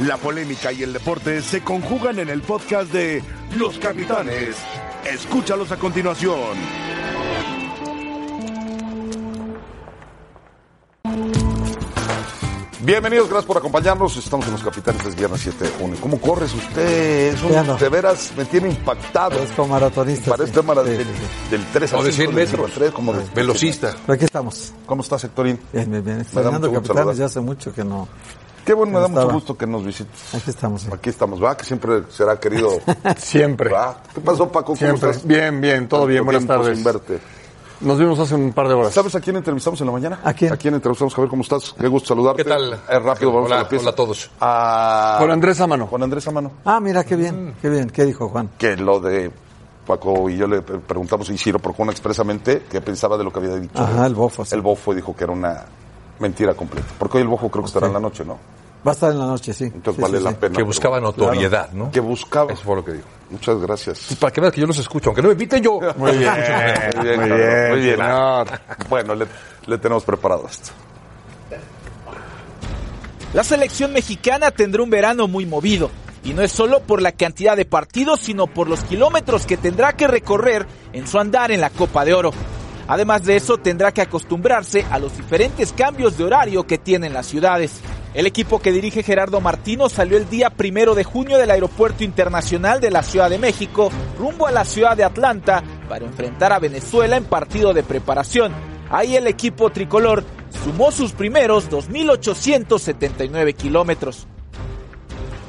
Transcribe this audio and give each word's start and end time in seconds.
La 0.00 0.16
polémica 0.16 0.72
y 0.72 0.82
el 0.82 0.92
deporte 0.92 1.40
se 1.40 1.62
conjugan 1.62 2.18
en 2.18 2.28
el 2.28 2.42
podcast 2.42 2.90
de 2.92 3.22
Los 3.56 3.78
Capitanes. 3.78 4.56
Escúchalos 5.04 5.70
a 5.70 5.76
continuación. 5.76 6.56
Bienvenidos, 12.82 13.28
gracias 13.28 13.46
por 13.46 13.56
acompañarnos. 13.56 14.14
Estamos 14.16 14.44
en 14.46 14.52
Los 14.52 14.62
Capitanes, 14.62 15.06
es 15.06 15.16
viernes 15.16 15.40
7 15.40 15.64
de 15.64 15.70
junio. 15.70 15.96
¿Cómo 16.00 16.20
corres 16.20 16.52
usted? 16.52 17.32
Es 17.34 17.42
un-. 17.42 17.78
De 17.78 17.88
veras, 17.88 18.32
me 18.36 18.44
tiene 18.44 18.68
impactado. 18.68 19.38
Es 19.42 19.50
como 19.52 19.68
maratonista. 19.68 20.32
Parece 20.32 20.52
sí. 20.84 20.90
del, 20.90 21.06
del 21.50 21.66
3 21.72 21.92
O 21.94 21.98
al 21.98 22.04
de 22.04 22.12
5, 22.12 22.32
100 22.32 22.36
del 22.36 22.46
cinco 22.48 22.62
metros. 22.62 22.70
al 22.76 22.82
3, 22.82 22.92
como 22.92 23.12
de- 23.14 23.24
Velocista. 23.34 23.94
Pero 24.04 24.12
aquí 24.14 24.24
estamos. 24.26 24.74
¿Cómo 24.84 25.02
estás, 25.02 25.24
Héctorín? 25.24 25.58
Bien, 25.72 25.90
bien, 25.90 26.04
bien. 26.04 26.20
Capitanes 26.74 27.00
saludar. 27.00 27.16
ya 27.16 27.24
hace 27.26 27.40
mucho 27.40 27.72
que 27.72 27.84
no. 27.84 28.06
Qué 28.64 28.72
bueno, 28.74 28.92
me 28.92 28.98
da 29.00 29.04
¿Cómo 29.04 29.08
mucho 29.08 29.20
estaba? 29.20 29.32
gusto 29.34 29.56
que 29.58 29.66
nos 29.66 29.84
visites. 29.84 30.34
Aquí 30.34 30.50
estamos. 30.50 30.82
sí. 30.82 30.88
Aquí 30.92 31.10
estamos, 31.10 31.42
¿va? 31.42 31.56
Que 31.56 31.64
siempre 31.64 32.02
será 32.10 32.38
querido. 32.40 32.70
Siempre. 33.18 33.70
¿va? 33.70 33.98
¿Qué 34.14 34.20
pasó, 34.20 34.48
Paco? 34.50 34.66
¿Cómo 34.68 34.76
Siempre. 34.76 35.10
estás? 35.10 35.26
Bien, 35.26 35.60
bien, 35.60 35.88
todo 35.88 36.06
bien. 36.06 36.24
Buenas 36.24 36.46
tardes. 36.46 36.76
sin 36.76 36.84
verte. 36.84 37.18
Nos 37.80 37.98
vimos 37.98 38.18
hace 38.18 38.34
un 38.34 38.52
par 38.52 38.68
de 38.68 38.74
horas. 38.74 38.94
¿Sabes 38.94 39.14
a 39.14 39.20
quién 39.20 39.36
entrevistamos 39.36 39.78
en 39.80 39.86
la 39.86 39.92
mañana? 39.92 40.20
¿A 40.24 40.32
quién? 40.32 40.52
¿A 40.52 40.56
quién 40.56 40.72
entrevistamos? 40.74 41.12
Javier, 41.14 41.28
¿cómo 41.28 41.42
estás? 41.42 41.74
Qué 41.78 41.88
gusto 41.88 42.08
saludarte. 42.08 42.42
¿Qué 42.42 42.48
tal? 42.48 42.72
Es 42.88 43.02
rápido, 43.02 43.32
vamos 43.32 43.46
Hola, 43.50 43.60
a 43.60 43.62
la 43.64 43.68
pieza. 43.68 43.82
hola 43.82 43.90
a 43.90 43.94
todos. 43.96 44.30
A... 44.40 45.16
Con 45.20 45.30
Andrés 45.30 45.60
Amano. 45.60 45.86
Con 45.88 46.02
Andrés 46.02 46.26
Amano. 46.28 46.52
Ah, 46.64 46.80
mira, 46.80 47.04
qué 47.04 47.16
bien, 47.16 47.54
qué 47.60 47.68
bien. 47.68 47.90
¿Qué 47.90 48.04
dijo 48.04 48.28
Juan? 48.28 48.48
que 48.56 48.76
lo 48.76 49.00
de 49.00 49.30
Paco 49.86 50.30
y 50.30 50.36
yo 50.38 50.46
le 50.46 50.62
pre- 50.62 50.78
preguntamos 50.78 51.28
y 51.28 51.36
Ciro 51.36 51.58
Procuna 51.58 51.90
expresamente 51.90 52.62
qué 52.70 52.80
pensaba 52.80 53.18
de 53.18 53.24
lo 53.24 53.30
que 53.32 53.40
había 53.40 53.56
dicho. 53.56 53.82
Ajá, 53.82 54.06
el 54.06 54.14
bofo, 54.14 54.44
sí. 54.46 54.54
El 54.54 54.62
bofo 54.62 54.94
dijo 54.94 55.14
que 55.14 55.24
era 55.24 55.32
una 55.34 55.64
mentira 56.24 56.54
completa. 56.54 56.88
Porque 56.98 57.18
hoy 57.18 57.22
el 57.22 57.28
bofo 57.28 57.50
creo 57.50 57.62
que 57.64 57.68
estará 57.68 57.86
en 57.86 57.92
la 57.92 58.00
noche, 58.00 58.24
¿no? 58.24 58.38
Va 58.86 58.90
a 58.90 58.94
estar 58.94 59.10
en 59.12 59.18
la 59.18 59.26
noche, 59.26 59.52
sí. 59.54 59.64
Entonces 59.64 59.96
Sí, 59.96 60.02
vale 60.02 60.18
sí, 60.18 60.24
la 60.24 60.30
sí. 60.30 60.36
pena. 60.40 60.56
Que 60.56 60.62
buscaba 60.62 61.00
notoriedad, 61.00 61.70
¿no? 61.72 61.90
Que 61.90 62.00
buscaba. 62.00 62.52
Eso 62.52 62.62
fue 62.62 62.76
lo 62.76 62.84
que 62.84 62.92
dijo. 62.92 63.06
Muchas 63.30 63.58
gracias. 63.58 64.16
Para 64.20 64.32
que 64.32 64.40
veas 64.40 64.52
que 64.52 64.60
yo 64.60 64.66
los 64.66 64.78
escucho, 64.78 65.08
aunque 65.10 65.22
no 65.22 65.28
me 65.28 65.32
inviten 65.34 65.62
yo. 65.62 65.78
Muy 65.96 66.12
bien. 66.18 66.32
Muy 66.96 67.04
bien, 67.04 67.20
Muy 67.20 67.28
bien, 67.38 67.70
muy 67.70 67.80
bien. 67.80 67.98
Bueno, 68.90 69.14
le, 69.14 69.26
le 69.66 69.78
tenemos 69.78 70.04
preparado 70.04 70.46
esto. 70.46 70.70
La 73.32 73.42
selección 73.42 73.92
mexicana 73.92 74.50
tendrá 74.50 74.82
un 74.82 74.90
verano 74.90 75.26
muy 75.28 75.44
movido. 75.46 75.90
Y 76.22 76.32
no 76.32 76.42
es 76.42 76.52
solo 76.52 76.80
por 76.80 77.02
la 77.02 77.12
cantidad 77.12 77.56
de 77.56 77.64
partidos, 77.66 78.20
sino 78.20 78.46
por 78.46 78.68
los 78.68 78.80
kilómetros 78.80 79.44
que 79.44 79.56
tendrá 79.56 79.94
que 79.94 80.06
recorrer 80.06 80.66
en 80.92 81.06
su 81.06 81.18
andar 81.18 81.50
en 81.50 81.60
la 81.60 81.70
Copa 81.70 82.04
de 82.04 82.14
Oro. 82.14 82.30
Además 82.86 83.24
de 83.24 83.36
eso, 83.36 83.58
tendrá 83.58 83.92
que 83.92 84.02
acostumbrarse 84.02 84.84
a 84.90 84.98
los 84.98 85.16
diferentes 85.16 85.72
cambios 85.72 86.18
de 86.18 86.24
horario 86.24 86.66
que 86.66 86.78
tienen 86.78 87.12
las 87.12 87.26
ciudades. 87.26 87.80
El 88.14 88.26
equipo 88.26 88.60
que 88.60 88.70
dirige 88.70 89.02
Gerardo 89.02 89.40
Martino 89.40 89.88
salió 89.88 90.16
el 90.16 90.28
día 90.28 90.50
primero 90.50 90.94
de 90.94 91.02
junio 91.02 91.38
del 91.38 91.50
Aeropuerto 91.50 92.04
Internacional 92.04 92.80
de 92.80 92.90
la 92.90 93.02
Ciudad 93.02 93.28
de 93.28 93.38
México 93.38 93.90
rumbo 94.18 94.46
a 94.46 94.52
la 94.52 94.64
ciudad 94.64 94.96
de 94.96 95.02
Atlanta 95.02 95.64
para 95.88 96.04
enfrentar 96.04 96.52
a 96.52 96.60
Venezuela 96.60 97.16
en 97.16 97.24
partido 97.24 97.72
de 97.72 97.82
preparación. 97.82 98.52
Ahí 98.90 99.16
el 99.16 99.26
equipo 99.26 99.70
tricolor 99.70 100.22
sumó 100.62 100.92
sus 100.92 101.12
primeros 101.12 101.70
2.879 101.70 103.54
kilómetros. 103.56 104.28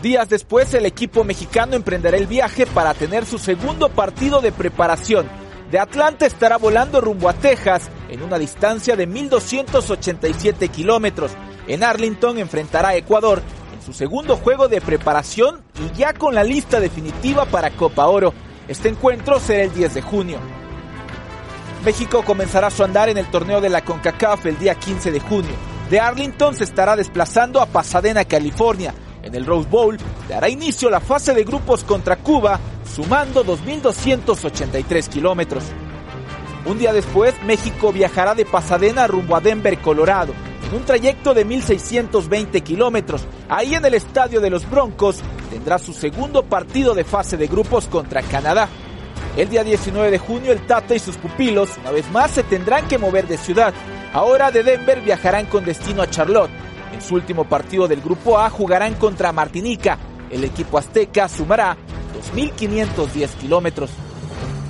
Días 0.01 0.29
después, 0.29 0.73
el 0.73 0.85
equipo 0.85 1.23
mexicano 1.23 1.75
emprenderá 1.75 2.17
el 2.17 2.27
viaje 2.27 2.65
para 2.65 2.93
tener 2.93 3.25
su 3.25 3.37
segundo 3.37 3.89
partido 3.89 4.41
de 4.41 4.51
preparación. 4.51 5.27
De 5.71 5.79
Atlanta 5.79 6.25
estará 6.25 6.57
volando 6.57 7.01
rumbo 7.01 7.27
a 7.27 7.33
Texas 7.33 7.89
en 8.09 8.21
una 8.21 8.37
distancia 8.37 8.95
de 8.95 9.07
1.287 9.07 10.69
kilómetros. 10.69 11.31
En 11.67 11.83
Arlington 11.83 12.37
enfrentará 12.37 12.89
a 12.89 12.95
Ecuador 12.95 13.41
en 13.73 13.81
su 13.81 13.91
segundo 13.91 14.37
juego 14.37 14.67
de 14.67 14.81
preparación 14.81 15.63
y 15.79 15.97
ya 15.97 16.13
con 16.13 16.35
la 16.35 16.43
lista 16.43 16.79
definitiva 16.79 17.45
para 17.45 17.71
Copa 17.71 18.05
Oro. 18.05 18.33
Este 18.67 18.89
encuentro 18.89 19.39
será 19.39 19.63
el 19.63 19.73
10 19.73 19.95
de 19.95 20.01
junio. 20.01 20.39
México 21.83 22.23
comenzará 22.23 22.69
su 22.69 22.83
andar 22.83 23.09
en 23.09 23.17
el 23.17 23.29
torneo 23.29 23.61
de 23.61 23.69
la 23.69 23.83
CONCACAF 23.83 24.45
el 24.45 24.57
día 24.57 24.75
15 24.75 25.11
de 25.11 25.19
junio. 25.19 25.51
De 25.89 25.99
Arlington 25.99 26.55
se 26.55 26.63
estará 26.63 26.95
desplazando 26.95 27.61
a 27.61 27.67
Pasadena, 27.67 28.25
California. 28.25 28.93
En 29.21 29.33
el 29.35 29.45
Rose 29.45 29.69
Bowl 29.69 29.97
dará 30.29 30.49
inicio 30.49 30.89
la 30.89 30.99
fase 30.99 31.33
de 31.33 31.43
grupos 31.43 31.83
contra 31.83 32.15
Cuba, 32.15 32.59
sumando 32.95 33.43
2.283 33.43 35.09
kilómetros. 35.09 35.65
Un 36.65 36.79
día 36.79 36.93
después, 36.93 37.35
México 37.43 37.91
viajará 37.91 38.33
de 38.35 38.45
Pasadena 38.45 39.05
rumbo 39.05 39.35
a 39.35 39.41
Denver, 39.41 39.77
Colorado, 39.79 40.33
en 40.67 40.77
un 40.77 40.85
trayecto 40.85 41.33
de 41.33 41.45
1.620 41.45 42.63
kilómetros. 42.63 43.25
Ahí 43.49 43.75
en 43.75 43.83
el 43.83 43.95
estadio 43.95 44.39
de 44.39 44.49
los 44.49 44.69
Broncos 44.69 45.19
tendrá 45.51 45.77
su 45.77 45.93
segundo 45.93 46.43
partido 46.43 46.95
de 46.95 47.03
fase 47.03 47.35
de 47.35 47.47
grupos 47.47 47.87
contra 47.87 48.21
Canadá. 48.21 48.69
El 49.35 49.49
día 49.49 49.65
19 49.65 50.11
de 50.11 50.17
junio, 50.17 50.53
el 50.53 50.65
Tata 50.65 50.95
y 50.95 50.99
sus 50.99 51.17
pupilos 51.17 51.77
una 51.81 51.91
vez 51.91 52.09
más 52.11 52.31
se 52.31 52.43
tendrán 52.43 52.87
que 52.87 52.97
mover 52.97 53.27
de 53.27 53.37
ciudad. 53.37 53.73
Ahora 54.13 54.51
de 54.51 54.63
Denver 54.63 55.01
viajarán 55.01 55.47
con 55.47 55.65
destino 55.65 56.01
a 56.01 56.09
Charlotte. 56.09 56.51
En 56.93 57.01
su 57.01 57.15
último 57.15 57.43
partido 57.43 57.89
del 57.89 57.99
Grupo 57.99 58.39
A 58.39 58.49
jugarán 58.49 58.93
contra 58.93 59.33
Martinica. 59.33 59.99
El 60.29 60.45
equipo 60.45 60.77
azteca 60.77 61.27
sumará 61.27 61.77
2.510 62.35 63.29
kilómetros. 63.35 63.89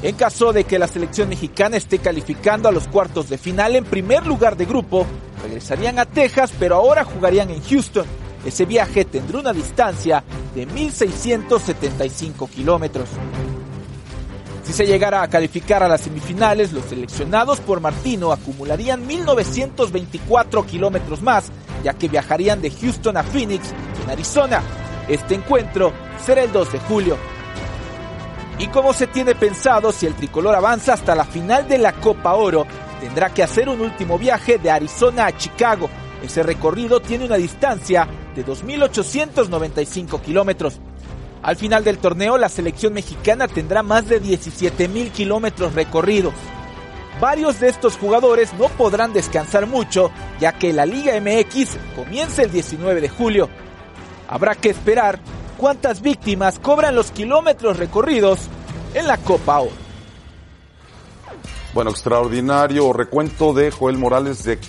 En 0.02 0.16
caso 0.16 0.54
de 0.54 0.66
que 0.66 0.78
la 0.78 0.88
selección 0.88 1.30
mexicana 1.30 1.78
esté 1.78 2.00
calificando 2.00 2.70
a 2.70 2.72
los 2.72 2.88
cuartos 2.88 3.30
de 3.30 3.38
final 3.38 3.76
en 3.76 3.86
primer 3.86 4.26
lugar 4.28 4.56
de 4.58 4.66
grupo, 4.66 5.06
regresarían 5.42 6.00
a 6.00 6.06
Texas, 6.06 6.52
pero 6.60 6.76
ahora 6.76 7.04
jugarían 7.04 7.50
en 7.50 7.64
Houston. 7.64 8.06
Ese 8.46 8.66
viaje 8.66 9.06
tendrá 9.06 9.40
una 9.40 9.54
distancia 9.54 10.24
de 10.54 10.68
1.675 10.68 12.50
kilómetros. 12.50 13.10
Si 14.64 14.74
se 14.74 14.86
llegara 14.86 15.22
a 15.22 15.28
calificar 15.28 15.84
a 15.84 15.88
las 15.88 16.02
semifinales, 16.02 16.74
los 16.74 16.86
seleccionados 16.86 17.60
por 17.60 17.82
Martino 17.82 18.32
acumularían 18.32 19.06
1924 19.06 20.66
kilómetros 20.66 21.22
más, 21.22 21.52
ya 21.84 21.94
que 21.94 22.08
viajarían 22.08 22.62
de 22.62 22.72
Houston 22.72 23.18
a 23.18 23.24
Phoenix, 23.24 23.74
en 24.04 24.10
Arizona. 24.10 24.64
Este 25.08 25.36
encuentro 25.36 25.94
será 26.26 26.44
el 26.44 26.52
2 26.52 26.72
de 26.72 26.80
julio. 26.80 27.35
Y 28.58 28.68
como 28.68 28.94
se 28.94 29.08
tiene 29.08 29.36
pensado, 29.36 29.92
si 29.92 30.06
el 30.06 30.16
tricolor 30.16 30.56
avanza 30.56 30.94
hasta 30.94 31.14
la 31.14 31.26
final 31.26 31.68
de 31.68 31.78
la 31.78 31.92
Copa 31.94 32.34
Oro, 32.36 32.66
tendrá 33.02 33.34
que 33.34 33.44
hacer 33.44 33.68
un 33.68 33.82
último 33.82 34.18
viaje 34.18 34.58
de 34.58 34.72
Arizona 34.72 35.26
a 35.26 35.38
Chicago. 35.38 35.90
Ese 36.24 36.42
recorrido 36.42 37.02
tiene 37.02 37.26
una 37.26 37.36
distancia 37.36 38.08
de 38.34 38.46
2.895 38.46 40.22
kilómetros. 40.22 40.80
Al 41.44 41.58
final 41.58 41.84
del 41.84 41.98
torneo, 41.98 42.38
la 42.38 42.50
selección 42.50 42.94
mexicana 42.94 43.48
tendrá 43.48 43.84
más 43.84 44.08
de 44.08 44.20
17 44.20 44.88
mil 44.88 45.12
kilómetros 45.12 45.74
recorridos. 45.74 46.34
Varios 47.20 47.60
de 47.60 47.70
estos 47.70 47.98
jugadores 47.98 48.54
no 48.54 48.68
podrán 48.70 49.14
descansar 49.14 49.68
mucho, 49.68 50.12
ya 50.40 50.54
que 50.54 50.74
la 50.74 50.86
Liga 50.86 51.14
MX 51.20 51.78
comienza 51.96 52.42
el 52.42 52.52
19 52.52 53.00
de 53.00 53.10
julio. 53.10 53.50
Habrá 54.28 54.56
que 54.56 54.70
esperar 54.70 55.20
cuántas 55.66 56.04
víctimas 56.04 56.60
cobran 56.60 56.94
los 56.94 57.10
kilómetros 57.10 57.78
recorridos 57.78 58.40
en 58.94 59.08
la 59.08 59.18
Copa 59.18 59.62
Oro. 59.62 59.72
Bueno, 61.74 61.90
extraordinario 61.90 62.94
recuento 62.94 63.52
de 63.52 63.72
Joel 63.72 63.98
Morales 63.98 64.44
de 64.44 64.60